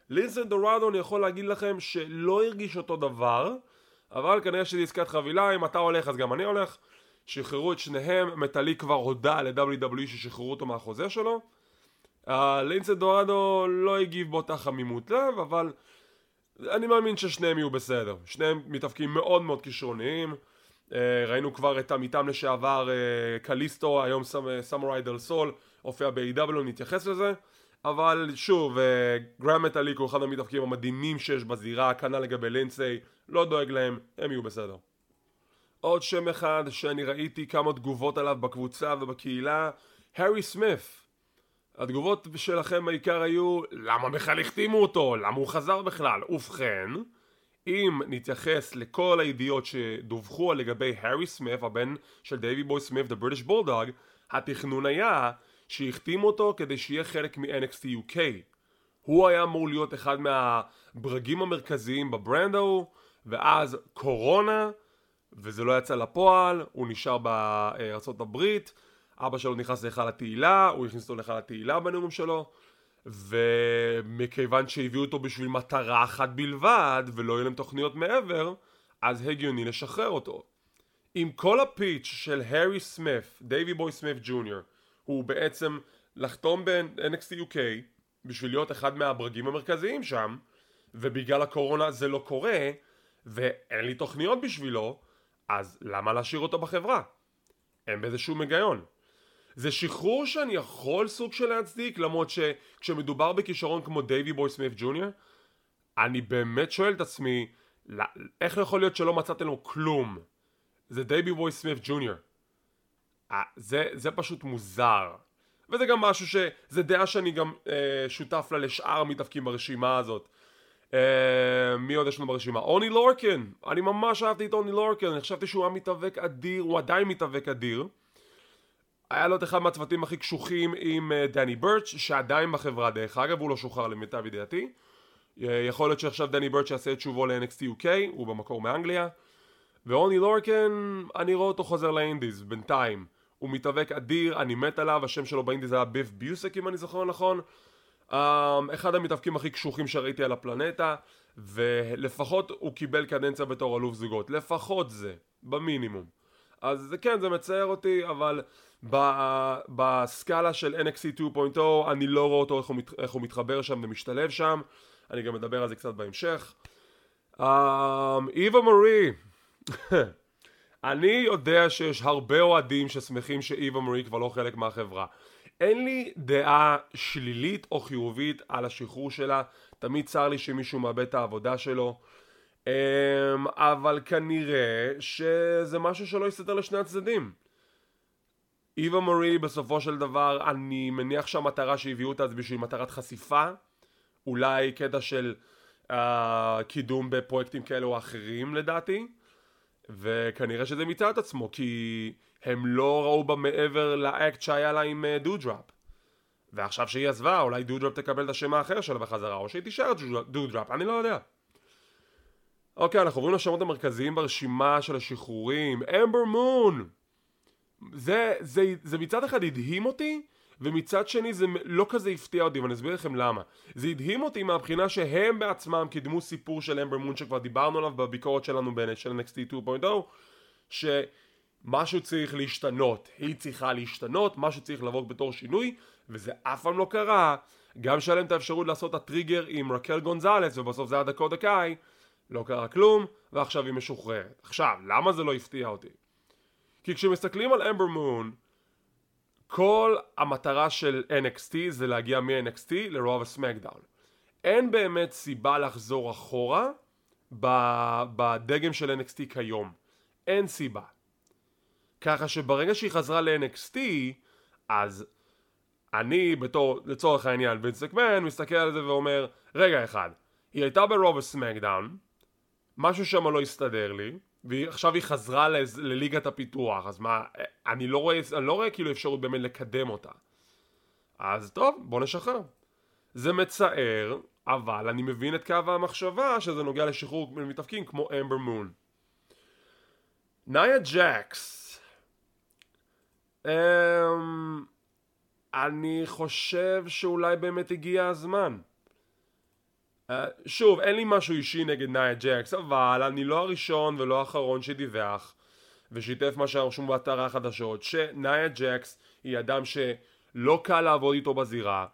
לינסי 0.10 0.44
דורדו 0.44 0.90
אני 0.90 0.98
יכול 0.98 1.22
להגיד 1.22 1.46
לכם 1.46 1.80
שלא 1.80 2.44
הרגיש 2.44 2.78
אותו 2.78 2.96
דבר 2.96 3.56
אבל 4.12 4.42
כנראה 4.44 4.66
שזה 4.66 4.82
עסקת 4.82 5.08
חבילה 5.08 5.56
אם 5.56 5.66
אתה 5.66 5.80
הולך 5.80 6.08
אז 6.08 6.18
גם 6.18 6.34
אני 6.34 6.44
הולך 6.44 6.78
שחררו 7.26 7.72
את 7.72 7.80
שניהם, 7.80 8.40
מטאליק 8.40 8.80
כבר 8.80 8.94
הודה 8.94 9.42
ל-WWE 9.42 10.08
ששחררו 10.08 10.52
אותו 10.52 10.66
מהחוזה 10.66 11.10
שלו 11.10 11.42
לינסה 12.64 12.94
דורדו 12.94 13.68
לא 13.70 14.00
הגיב 14.00 14.32
באותה 14.32 14.58
חמימות 14.58 15.12
לב, 15.12 15.40
אבל 15.40 15.74
אני 16.60 16.88
מאמין 16.88 17.18
ששניהם 17.18 17.58
יהיו 17.58 17.70
בסדר. 17.70 18.16
שניהם 18.26 18.62
מתאפקים 18.68 19.10
מאוד 19.10 19.42
מאוד 19.42 19.62
כישרוניים. 19.62 20.36
אה, 20.94 21.26
ראינו 21.28 21.54
כבר 21.54 21.80
את 21.80 21.92
עמיתם 21.92 22.28
לשעבר 22.28 22.90
אה, 22.90 23.40
קליסטו, 23.40 24.04
היום 24.04 24.24
סמוראי 24.62 25.02
דל 25.02 25.18
סול, 25.18 25.52
הופיע 25.82 26.10
ב-AW, 26.10 26.64
נתייחס 26.66 27.08
לזה. 27.08 27.34
אבל 27.90 28.32
שוב, 28.36 28.78
אה, 28.78 29.18
גרם 29.42 29.64
מטאליק 29.64 30.00
הוא 30.00 30.08
אחד 30.08 30.24
המתאפקים 30.24 30.64
המדהימים 30.64 31.20
שיש 31.20 31.44
בזירה, 31.44 31.94
כנ"ל 31.94 32.20
לגבי 32.20 32.50
לינסי, 32.50 33.00
לא 33.30 33.46
דואג 33.46 33.72
להם, 33.72 34.00
הם 34.18 34.32
יהיו 34.32 34.44
בסדר. 34.44 34.76
עוד 35.82 36.02
שם 36.02 36.28
אחד 36.28 36.64
שאני 36.70 37.04
ראיתי 37.04 37.48
כמה 37.48 37.74
תגובות 37.74 38.18
עליו 38.18 38.36
בקבוצה 38.40 38.94
ובקהילה, 39.02 39.72
הארי 40.16 40.42
סמית. 40.42 40.80
התגובות 41.78 42.28
שלכם 42.36 42.86
בעיקר 42.86 43.22
היו 43.22 43.62
למה 43.72 44.10
בכלל 44.10 44.40
החתימו 44.40 44.78
אותו? 44.78 45.16
למה 45.16 45.38
הוא 45.38 45.48
חזר 45.48 45.82
בכלל? 45.82 46.22
ובכן, 46.30 46.90
אם 47.68 48.00
נתייחס 48.08 48.76
לכל 48.76 49.20
הידיעות 49.20 49.66
שדווחו 49.66 50.54
לגבי 50.54 50.96
הארי 51.02 51.28
סמית, 51.28 51.64
הבן 51.64 51.94
של 52.24 52.36
דייווי 52.36 52.64
בוי 52.64 52.82
סמית, 52.82 53.06
The 53.12 53.16
British 53.24 53.48
Bulldog, 53.48 53.92
התכנון 54.32 54.86
היה 54.86 55.32
שהחתימו 55.68 56.28
אותו 56.28 56.54
כדי 56.58 56.78
שיהיה 56.78 57.04
חלק 57.04 57.38
מ-NXT 57.38 57.86
UK. 57.86 58.18
הוא 59.02 59.28
היה 59.28 59.44
אמור 59.44 59.70
להיות 59.70 59.94
אחד 59.94 60.18
מהברגים 60.20 61.42
המרכזיים 61.42 62.12
בברנד 62.12 62.56
ההוא, 62.56 62.86
ואז 63.26 63.78
קורונה, 63.94 64.72
וזה 65.34 65.64
לא 65.64 65.78
יצא 65.78 65.96
לפועל, 65.96 66.66
הוא 66.72 66.88
נשאר 66.88 67.18
הברית, 68.20 68.74
אבא 69.20 69.38
שלו 69.38 69.56
נכנס 69.56 69.84
להיכל 69.84 70.08
התהילה, 70.08 70.70
הוא 70.70 70.86
הכניס 70.86 71.04
אותו 71.04 71.16
להיכל 71.16 71.38
התהילה 71.38 71.80
בנאום 71.80 72.12
שלו 72.12 72.52
ומכיוון 73.06 74.68
שהביאו 74.68 75.02
אותו 75.02 75.20
בשביל 75.20 75.48
מטרה 75.48 76.04
אחת 76.04 76.30
בלבד 76.30 77.04
ולא 77.14 77.34
יהיו 77.34 77.44
להם 77.44 77.54
תוכניות 77.54 77.96
מעבר 77.96 78.54
אז 79.02 79.28
הגיוני 79.28 79.66
לשחרר 79.66 80.10
אותו 80.10 80.44
עם 81.16 81.32
כל 81.32 81.60
הפיץ' 81.60 82.06
של 82.06 82.42
הארי 82.42 82.80
סמית, 82.80 83.24
דייווי 83.42 83.74
בוי 83.74 83.92
סמית 83.92 84.18
ג'וניור 84.24 84.62
הוא 85.08 85.24
בעצם 85.24 85.80
לחתום 86.16 86.66
ב-NXT 86.66 87.34
UK 87.42 87.58
בשביל 88.26 88.52
להיות 88.52 88.72
אחד 88.72 88.98
מהברגים 88.98 89.48
המרכזיים 89.48 90.04
שם 90.04 90.38
ובגלל 90.94 91.42
הקורונה 91.42 91.92
זה 91.92 92.08
לא 92.08 92.24
קורה 92.28 92.72
ואין 93.26 93.86
לי 93.86 93.96
תוכניות 93.96 94.42
בשבילו 94.42 95.00
אז 95.50 95.80
למה 95.82 96.14
להשאיר 96.14 96.42
אותו 96.42 96.60
בחברה? 96.60 97.02
אין 97.88 98.02
בזה 98.02 98.18
שום 98.18 98.42
היגיון. 98.42 98.86
זה 99.56 99.72
שחרור 99.72 100.26
שאני 100.26 100.54
יכול 100.54 101.08
סוג 101.08 101.34
של 101.34 101.46
להצדיק 101.46 102.00
למרות 102.00 102.30
שכשמדובר 102.30 103.34
בכישרון 103.34 103.82
כמו 103.82 104.02
דייווי 104.02 104.34
בוי 104.34 104.50
סמית 104.50 104.74
ג'וניור 104.76 105.10
אני 105.98 106.22
באמת 106.22 106.72
שואל 106.72 106.94
את 106.94 107.02
עצמי 107.02 107.48
איך 108.42 108.58
יכול 108.58 108.80
להיות 108.80 108.96
שלא 108.96 109.14
מצאתם 109.14 109.46
לו 109.46 109.64
כלום? 109.64 110.18
זה 110.90 111.04
דייווי 111.04 111.34
בוי 111.34 111.52
סמית 111.52 111.78
ג'וניור 111.82 112.16
זה, 113.56 113.88
זה 113.94 114.12
פשוט 114.12 114.44
מוזר. 114.44 115.12
וזה 115.70 115.86
גם 115.86 116.02
משהו 116.02 116.28
שזה 116.28 116.84
דעה 116.84 117.06
שאני 117.06 117.32
גם 117.32 117.54
אה, 117.68 118.06
שותף 118.10 118.48
לה 118.52 118.58
לשאר 118.58 119.02
המתאבקים 119.02 119.44
ברשימה 119.44 119.98
הזאת. 119.98 120.30
אה, 120.94 121.78
מי 121.80 121.96
עוד 121.96 122.08
יש 122.08 122.20
לנו 122.20 122.28
ברשימה? 122.28 122.60
אוני 122.60 122.90
לורקן 122.90 123.46
אני 123.68 123.82
ממש 123.82 124.24
אהבתי 124.24 124.46
את 124.46 124.54
אוני 124.54 124.72
לורקן 124.72 125.08
אני 125.08 125.22
חשבתי 125.22 125.48
שהוא 125.48 125.64
היה 125.64 125.74
מתאבק 125.74 126.18
אדיר 126.18 126.62
הוא 126.62 126.78
עדיין 126.78 127.08
מתאבק 127.08 127.48
אדיר. 127.48 127.88
היה 129.12 129.28
לו 129.28 129.36
את 129.36 129.44
אחד 129.44 129.60
מהצוותים 129.60 130.04
הכי 130.04 130.18
קשוחים 130.18 130.74
עם 130.80 131.12
אה, 131.12 131.28
דני 131.28 131.56
ברץ' 131.56 131.88
שעדיין 131.88 132.52
בחברה 132.52 132.92
דרך 132.92 133.18
אגב 133.18 133.40
הוא 133.42 133.50
לא 133.50 133.58
שוחרר 133.58 133.88
למיטב 133.88 134.26
ידיעתי. 134.26 134.72
אה, 135.42 135.66
יכול 135.68 135.90
להיות 135.90 136.00
שעכשיו 136.00 136.28
דני 136.28 136.50
ברץ' 136.50 136.72
יעשה 136.72 136.94
את 136.94 137.02
שובו 137.02 137.26
ל-NXT 137.26 137.62
UK 137.62 137.86
הוא 138.12 138.28
במקור 138.28 138.62
מאנגליה. 138.62 139.08
ואוני 139.86 140.18
לורקן 140.18 141.02
אני 141.16 141.34
רואה 141.34 141.48
אותו 141.48 141.64
חוזר 141.64 141.92
לאינדיז 141.92 142.44
בינתיים 142.44 143.06
הוא 143.40 143.50
מתאבק 143.50 143.92
אדיר 143.92 144.42
אני 144.42 144.56
מת 144.56 144.80
עליו 144.80 145.06
השם 145.06 145.26
שלו 145.26 145.44
באינדיז 145.44 145.74
היה 145.74 145.86
ביף 145.86 146.12
ביוסק 146.12 146.58
אם 146.58 146.68
אני 146.68 146.78
זוכר 146.78 147.06
נכון 147.06 147.42
Um, 148.12 148.74
אחד 148.74 148.96
המתאבקים 148.96 149.36
הכי 149.36 149.50
קשוחים 149.50 149.88
שראיתי 149.88 150.24
על 150.24 150.32
הפלנטה, 150.32 150.96
ולפחות 151.38 152.52
הוא 152.60 152.74
קיבל 152.74 153.06
קדנציה 153.06 153.46
בתור 153.46 153.78
אלוף 153.78 153.96
זוגות. 153.96 154.30
לפחות 154.30 154.90
זה, 154.90 155.14
במינימום. 155.44 156.06
אז 156.62 156.80
זה 156.80 156.98
כן, 156.98 157.20
זה 157.20 157.30
מצער 157.30 157.66
אותי, 157.66 158.08
אבל 158.08 158.42
בסקאלה 159.70 160.54
של 160.54 160.76
NXT 160.76 161.20
2.0 161.36 161.60
אני 161.92 162.08
לא 162.08 162.28
רואה 162.28 162.40
אותו 162.40 162.58
איך 162.58 162.68
הוא, 162.68 162.76
מת, 162.76 163.00
איך 163.00 163.12
הוא 163.12 163.22
מתחבר 163.22 163.62
שם 163.62 163.84
ומשתלב 163.84 164.30
שם. 164.30 164.62
אני 165.12 165.22
גם 165.22 165.34
מדבר 165.34 165.62
על 165.64 165.70
זה 165.70 165.76
קצת 165.76 165.94
בהמשך. 165.94 166.54
איווה 167.40 168.60
um, 168.60 168.64
מרי 168.64 169.12
אני 170.92 171.24
יודע 171.26 171.70
שיש 171.70 172.02
הרבה 172.02 172.42
אוהדים 172.42 172.90
ששמחים 172.90 173.42
שאיווה 173.42 173.82
מרי 173.82 174.04
כבר 174.04 174.18
לא 174.18 174.30
חלק 174.30 174.56
מהחברה. 174.56 175.06
אין 175.62 175.86
לי 175.86 176.14
דעה 176.18 176.78
שלילית 176.94 177.68
או 177.72 177.80
חיובית 177.80 178.42
על 178.50 178.66
השחרור 178.66 179.12
שלה, 179.12 179.44
תמיד 179.80 180.06
צר 180.06 180.28
לי 180.28 180.38
שמישהו 180.38 180.80
מאבד 180.80 181.00
את 181.00 181.14
העבודה 181.14 181.58
שלו, 181.58 182.00
אמ, 182.68 182.72
אבל 183.48 184.00
כנראה 184.06 184.92
שזה 185.00 185.80
משהו 185.80 186.08
שלא 186.08 186.26
יסתדר 186.26 186.54
לשני 186.54 186.78
הצדדים. 186.78 187.32
איווה 188.78 189.00
מורי 189.00 189.38
בסופו 189.38 189.82
של 189.82 189.98
דבר, 189.98 190.50
אני 190.50 190.90
מניח 190.90 191.28
שהמטרה 191.28 191.78
שהביאו 191.78 192.10
אותה 192.10 192.28
זה 192.28 192.36
בשביל 192.36 192.60
מטרת 192.60 192.92
חשיפה, 192.92 193.50
אולי 194.28 194.72
קטע 194.72 195.02
של 195.02 195.36
uh, 195.92 195.96
קידום 196.68 197.10
בפרויקטים 197.10 197.64
כאלה 197.64 197.86
או 197.86 197.98
אחרים 197.98 198.56
לדעתי, 198.56 199.08
וכנראה 199.90 200.66
שזה 200.66 200.86
מיצה 200.86 201.10
את 201.10 201.18
עצמו, 201.18 201.52
כי 201.52 202.14
הם 202.44 202.66
לא 202.66 203.04
ראו 203.04 203.24
בה 203.24 203.36
מעבר 203.36 203.96
לאקט 203.96 204.42
שהיה 204.42 204.72
לה 204.72 204.82
עם 204.82 205.06
דודראפ. 205.22 205.70
Uh, 205.70 205.74
ועכשיו 206.54 206.88
שהיא 206.88 207.10
עזבה, 207.10 207.42
אולי 207.42 207.64
דודראפ 207.64 207.94
תקבל 207.94 208.26
את 208.26 208.30
השם 208.30 208.54
האחר 208.54 208.82
שלה 208.82 209.00
בחזרה, 209.00 209.36
או 209.36 209.50
שהיא 209.50 209.62
תישאר 209.62 209.94
דודראפ, 210.28 210.72
אני 210.72 210.86
לא 210.86 210.92
יודע. 210.92 211.18
אוקיי, 212.78 213.02
אנחנו 213.02 213.20
עוברים 213.20 213.36
לשמות 213.36 213.62
המרכזיים 213.62 214.16
ברשימה 214.16 214.82
של 214.82 214.96
השחרורים. 214.96 215.84
אמבר 215.84 216.24
מון! 216.24 216.90
זה, 217.94 218.34
זה, 218.40 218.74
זה 218.84 218.98
מצד 218.98 219.24
אחד 219.24 219.44
הדהים 219.44 219.86
אותי, 219.86 220.26
ומצד 220.62 221.08
שני 221.08 221.34
זה 221.34 221.46
לא 221.66 221.86
כזה 221.90 222.10
הפתיע 222.10 222.44
אותי, 222.44 222.60
ואני 222.60 222.74
אסביר 222.74 222.94
לכם 222.94 223.16
למה. 223.16 223.42
זה 223.76 223.88
הדהים 223.88 224.22
אותי 224.22 224.44
מהבחינה 224.44 224.90
שהם 224.90 225.40
בעצמם 225.40 225.88
קידמו 225.92 226.22
סיפור 226.22 226.62
של 226.62 226.80
אמבר 226.80 226.98
מון 226.98 227.16
שכבר 227.16 227.38
דיברנו 227.38 227.78
עליו 227.78 227.92
בביקורת 227.92 228.44
שלנו 228.44 228.72
של 228.96 229.20
NXT 229.20 229.54
2.0, 229.54 229.86
שמשהו 230.70 232.02
צריך 232.02 232.36
להשתנות, 232.36 233.10
היא 233.18 233.36
צריכה 233.36 233.74
להשתנות, 233.74 234.34
משהו 234.38 234.62
צריך 234.62 234.84
לבוא 234.84 235.02
בתור 235.02 235.34
שינוי, 235.34 235.76
וזה 236.10 236.32
אף 236.44 236.62
פעם 236.62 236.78
לא 236.78 236.88
קרה. 236.90 237.36
גם 237.82 238.00
שהיה 238.00 238.16
להם 238.16 238.26
את 238.26 238.32
האפשרות 238.32 238.68
לעשות 238.68 238.90
את 238.90 238.96
הטריגר 238.96 239.46
עם 239.48 239.72
רקל 239.72 240.00
גונזלס, 240.00 240.58
ובסוף 240.58 240.90
זה 240.90 240.96
היה 240.96 241.04
דקות 241.04 241.32
דקאי, 241.32 241.76
לא 242.30 242.44
קרה 242.48 242.68
כלום, 242.68 243.06
ועכשיו 243.34 243.66
היא 243.66 243.74
משוחררת. 243.74 244.42
עכשיו, 244.44 244.76
למה 244.88 245.12
זה 245.14 245.24
לא 245.24 245.34
הפתיע 245.34 245.68
אותי? 245.68 245.88
כי 246.84 246.96
כשמסתכלים 246.96 247.54
על 247.54 247.62
אמבר 247.62 247.86
מון, 247.86 248.32
כל 249.48 249.96
המטרה 250.18 250.70
של 250.70 251.04
NXT 251.10 251.56
זה 251.70 251.88
להגיע 251.88 252.20
מ-NXT 252.20 252.72
לרוב 252.90 253.22
הסמקדאון. 253.22 253.82
אין 254.44 254.72
באמת 254.72 255.12
סיבה 255.12 255.58
לחזור 255.58 256.12
אחורה 256.12 256.70
בדגם 257.32 258.74
של 258.74 259.00
NXT 259.00 259.34
כיום. 259.34 259.72
אין 260.28 260.48
סיבה. 260.48 260.82
ככה 262.02 262.28
שברגע 262.28 262.76
שהיא 262.76 262.92
חזרה 262.92 263.22
ל-NXT, 263.22 263.78
אז 264.70 265.06
אני 265.94 266.36
בתור, 266.36 266.80
לצורך 266.86 267.26
העניין, 267.26 267.60
וינס 267.62 267.84
מקמן 267.84 268.20
מסתכל 268.20 268.56
על 268.56 268.74
זה 268.74 268.86
ואומר, 268.86 269.28
רגע 269.56 269.84
אחד, 269.84 270.10
היא 270.54 270.64
הייתה 270.64 270.86
ברוב 270.86 271.18
הסמקדאון, 271.18 271.98
משהו 272.78 273.06
שם 273.06 273.28
לא 273.28 273.42
הסתדר 273.42 273.94
לי, 273.94 274.12
ועכשיו 274.44 274.94
היא 274.94 275.02
חזרה 275.02 275.50
לליגת 275.78 276.26
הפיתוח, 276.26 276.88
אז 276.88 277.00
מה, 277.00 277.24
אני 277.68 277.88
לא 277.88 277.98
רואה, 277.98 278.20
אני 278.38 278.46
לא 278.46 278.54
רואה 278.54 278.70
כאילו 278.70 278.92
אפשרות 278.92 279.22
באמת 279.22 279.42
לקדם 279.42 279.90
אותה. 279.90 280.12
אז 281.20 281.52
טוב, 281.52 281.76
בוא 281.80 282.02
נשחרר. 282.02 282.42
זה 283.14 283.34
מצער, 283.34 284.18
אבל 284.48 284.90
אני 284.90 285.02
מבין 285.02 285.36
את 285.36 285.48
קו 285.48 285.54
המחשבה 285.54 286.42
שזה 286.42 286.64
נוגע 286.64 286.86
לשחרור 286.86 287.36
מתאבקים 287.36 287.86
כמו 287.86 288.08
אמבר 288.22 288.38
מון. 288.38 288.72
נאיה 290.48 290.78
ג'קס 290.80 291.80
um, 293.48 293.50
אני 295.54 296.04
חושב 296.06 296.84
שאולי 296.88 297.36
באמת 297.36 297.72
הגיע 297.72 298.08
הזמן. 298.08 298.58
Uh, 300.12 300.14
שוב, 300.46 300.80
אין 300.80 300.96
לי 300.96 301.04
משהו 301.06 301.36
אישי 301.36 301.66
נגד 301.66 301.90
נאיה 301.90 302.14
ג'קס, 302.14 302.54
אבל 302.54 303.04
אני 303.04 303.24
לא 303.24 303.38
הראשון 303.38 304.02
ולא 304.02 304.20
האחרון 304.20 304.62
שדיווח 304.62 305.36
ושיתף 305.92 306.34
מה 306.38 306.48
שרשום 306.48 306.88
באתר 306.88 307.22
החדשות, 307.22 307.84
שנאיה 307.84 308.48
ג'קס 308.48 309.00
היא 309.24 309.40
אדם 309.40 309.62
שלא 309.66 310.62
קל 310.64 310.82
לעבוד 310.82 311.16
איתו 311.16 311.34
בזירה, 311.34 311.86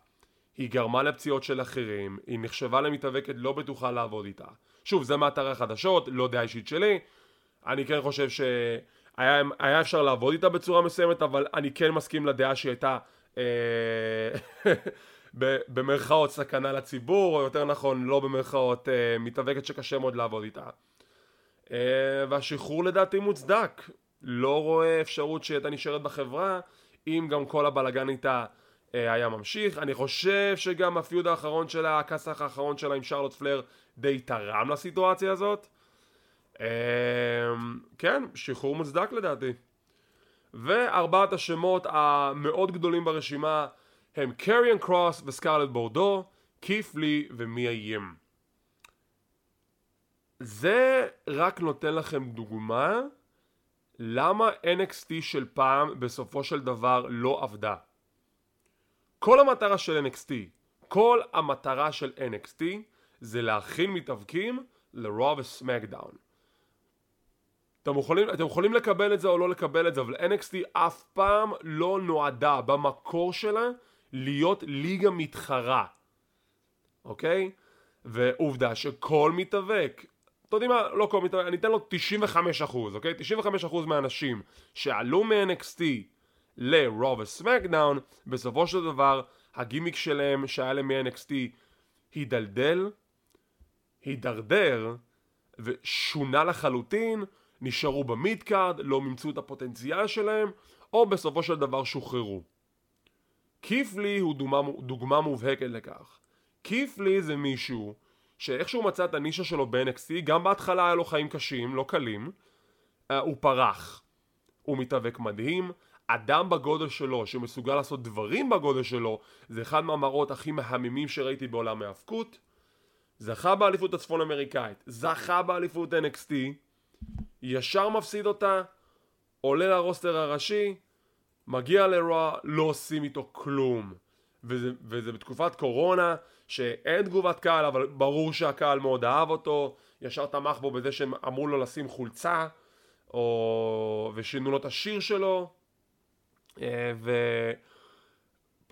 היא 0.58 0.70
גרמה 0.70 1.04
לפציעות 1.04 1.44
של 1.44 1.62
אחרים, 1.62 2.18
היא 2.28 2.40
נחשבה 2.42 2.82
למתאבקת 2.82 3.34
לא 3.38 3.52
בטוחה 3.52 3.92
לעבוד 3.92 4.26
איתה. 4.26 4.48
שוב, 4.86 5.04
זה 5.04 5.18
מאתר 5.18 5.48
החדשות, 5.48 6.08
לא 6.12 6.28
דעה 6.28 6.42
אישית 6.42 6.68
שלי, 6.68 7.00
אני 7.68 7.86
כן 7.86 8.02
חושב 8.02 8.30
שהיה 8.30 9.82
אפשר 9.82 10.02
לעבוד 10.02 10.34
איתה 10.34 10.50
בצורה 10.50 10.82
מסוימת, 10.82 11.22
אבל 11.22 11.48
אני 11.54 11.72
כן 11.72 11.92
מסכים 11.92 12.26
לדעה 12.26 12.56
שהיא 12.56 12.70
הייתה 12.70 12.98
אה, 13.38 13.44
במרכאות 15.68 16.32
סכנה 16.32 16.72
לציבור, 16.72 17.38
או 17.38 17.42
יותר 17.42 17.66
נכון 17.66 18.04
לא 18.04 18.20
במרכאות 18.20 18.90
אה, 18.90 19.18
מתאבקת 19.20 19.66
שקשה 19.66 20.00
מאוד 20.00 20.16
לעבוד 20.16 20.44
איתה. 20.44 20.66
אה, 21.72 21.78
והשחרור 22.30 22.84
לדעתי 22.84 23.20
מוצדק. 23.20 23.82
לא 24.22 24.64
רואה 24.64 25.02
אפשרות 25.02 25.44
שהייתה 25.44 25.70
נשארת 25.70 26.02
בחברה 26.02 26.60
אם 27.08 27.28
גם 27.32 27.46
כל 27.46 27.66
הבלגן 27.66 28.10
איתה 28.10 28.46
היה 28.94 29.30
ממשיך. 29.30 29.78
אני 29.78 29.94
חושב 29.94 30.54
שגם 30.56 30.98
הפיוד 30.98 31.28
האחרון 31.28 31.68
שלה, 31.68 32.00
הכסח 32.00 32.42
האחרון 32.42 32.78
שלה 32.78 32.96
עם 32.96 33.04
שרלוט 33.04 33.34
פלר 33.34 33.62
די 33.98 34.20
תרם 34.20 34.70
לסיטואציה 34.70 35.32
הזאת. 35.32 35.68
כן, 37.98 38.24
שחרור 38.36 38.76
מוצדק 38.76 39.12
לדעתי. 39.12 39.54
וארבעת 40.54 41.34
השמות 41.34 41.88
המאוד 41.90 42.72
גדולים 42.72 43.06
ברשימה 43.06 43.68
הם 44.16 44.32
קריאן 44.34 44.78
קרוס 44.78 45.22
וסקארלט 45.26 45.70
בורדו, 45.70 46.26
כיף 46.62 46.96
לי 46.96 47.28
ומיה 47.38 47.72
ים. 47.72 48.16
זה 50.40 51.08
רק 51.28 51.62
נותן 51.62 51.96
לכם 51.96 52.30
דוגמה 52.30 53.02
למה 54.00 54.50
NXT 54.50 55.22
של 55.22 55.46
פעם 55.54 56.00
בסופו 56.00 56.44
של 56.44 56.60
דבר 56.60 57.06
לא 57.10 57.44
עבדה. 57.44 57.76
כל 59.20 59.40
המטרה 59.40 59.78
של 59.78 60.06
NXT, 60.06 60.32
כל 60.88 61.22
המטרה 61.34 61.92
של 61.92 62.14
NXT 62.18 62.64
זה 63.20 63.42
להכין 63.42 63.92
מתאבקים 63.92 64.66
לרוב 64.94 65.40
וסמקדאון. 65.40 66.12
אתם 67.84 67.98
יכולים, 67.98 68.30
אתם 68.30 68.46
יכולים 68.46 68.74
לקבל 68.74 69.14
את 69.14 69.20
זה 69.20 69.28
או 69.28 69.38
לא 69.38 69.50
לקבל 69.50 69.88
את 69.88 69.96
זה, 69.96 70.02
אבל 70.02 70.16
NXT 70.16 70.56
אף 70.74 71.04
פעם 71.04 71.52
לא 71.62 72.00
נועדה 72.02 72.62
במקור 72.62 73.34
שלה 73.34 73.70
להיות 74.14 74.64
ליגה 74.68 75.10
מתחרה, 75.10 75.86
אוקיי? 77.06 77.52
ועובדה 78.06 78.76
שכל 78.76 79.32
מתאבק, 79.36 80.06
אתם 80.48 80.56
יודעים 80.56 80.72
מה? 80.72 80.90
לא 80.94 81.06
כל 81.06 81.22
מתאבק, 81.22 81.48
אני 81.48 81.58
אתן 81.58 81.72
לו 81.72 81.88
95%, 82.66 82.76
אוקיי? 82.76 83.14
95% 83.64 83.76
מהאנשים 83.86 84.42
שעלו 84.74 85.24
מ-NXT 85.24 85.82
ל-Raw 86.58 87.06
ו-SmackDown, 87.06 88.00
בסופו 88.28 88.68
של 88.68 88.84
דבר 88.84 89.22
הגימיק 89.56 89.96
שלהם 89.96 90.48
שהיה 90.48 90.74
להם 90.74 90.88
מ-NXT 90.88 91.32
הידלדל, 92.14 92.92
הידרדר 94.02 94.96
ושונה 95.60 96.44
לחלוטין 96.44 97.24
נשארו 97.62 98.04
ב 98.04 98.14
mid 98.14 98.44
card, 98.44 98.80
לא 98.80 99.02
מימשו 99.02 99.30
את 99.30 99.38
הפוטנציאל 99.38 100.08
שלהם, 100.08 100.52
או 100.94 101.06
בסופו 101.06 101.44
של 101.44 101.56
דבר 101.56 101.84
שוחררו. 101.84 102.53
קית' 103.64 104.01
לי 104.01 104.20
הוא 104.20 104.36
דוגמה, 104.36 104.62
דוגמה 104.80 105.22
מובהקת 105.22 105.66
לכך. 105.70 106.20
קיפלי 106.62 107.22
זה 107.22 107.36
מישהו 107.36 107.96
שאיכשהו 108.38 108.84
מצא 108.84 109.06
את 109.06 109.14
הנישה 109.14 109.44
שלו 109.44 109.66
ב-NXT, 109.66 110.22
גם 110.24 110.44
בהתחלה 110.44 110.86
היה 110.86 110.96
לו 110.96 111.06
חיים 111.06 111.30
קשים, 111.30 111.76
לא 111.76 111.86
קלים, 111.88 112.32
uh, 113.12 113.16
הוא 113.16 113.36
פרח. 113.40 114.04
הוא 114.62 114.78
מתאבק 114.78 115.20
מדהים, 115.20 115.72
אדם 116.08 116.50
בגודל 116.50 116.90
שלו 116.90 117.26
שמסוגל 117.26 117.76
לעשות 117.76 118.04
דברים 118.04 118.50
בגודל 118.50 118.84
שלו 118.84 119.20
זה 119.50 119.62
אחד 119.62 119.82
מהמראות 119.82 120.32
הכי 120.32 120.52
מהממים 120.52 121.08
שראיתי 121.08 121.48
בעולם 121.48 121.82
ההאבקות 121.82 122.40
זכה 123.18 123.56
באליפות 123.56 123.94
הצפון 123.94 124.22
אמריקאית, 124.22 124.84
זכה 124.86 125.42
באליפות 125.42 125.94
NXT 125.94 126.34
ישר 127.42 127.90
מפסיד 127.90 128.26
אותה, 128.26 128.62
עולה 129.42 129.68
לרוסטר 129.68 130.18
הראשי, 130.18 130.76
מגיע 131.48 131.88
לרוע, 131.88 132.38
לא 132.44 132.64
עושים 132.64 133.04
איתו 133.04 133.30
כלום. 133.32 133.94
וזה, 134.44 134.72
וזה 134.86 135.12
בתקופת 135.12 135.56
קורונה, 135.56 136.16
שאין 136.48 137.06
תגובת 137.06 137.40
קהל, 137.40 137.66
אבל 137.66 137.86
ברור 137.86 138.34
שהקהל 138.34 138.80
מאוד 138.80 139.06
אהב 139.06 139.30
אותו, 139.30 139.76
ישר 140.02 140.26
תמך 140.26 140.58
בו 140.60 140.72
בזה 140.72 140.92
שהם 140.92 141.14
אמרו 141.28 141.48
לו 141.48 141.58
לשים 141.58 141.88
חולצה, 141.88 142.48
או... 143.14 144.12
ושינו 144.16 144.52
לו 144.52 144.58
את 144.58 144.66
השיר 144.66 145.00
שלו, 145.00 145.50
אה, 146.62 146.92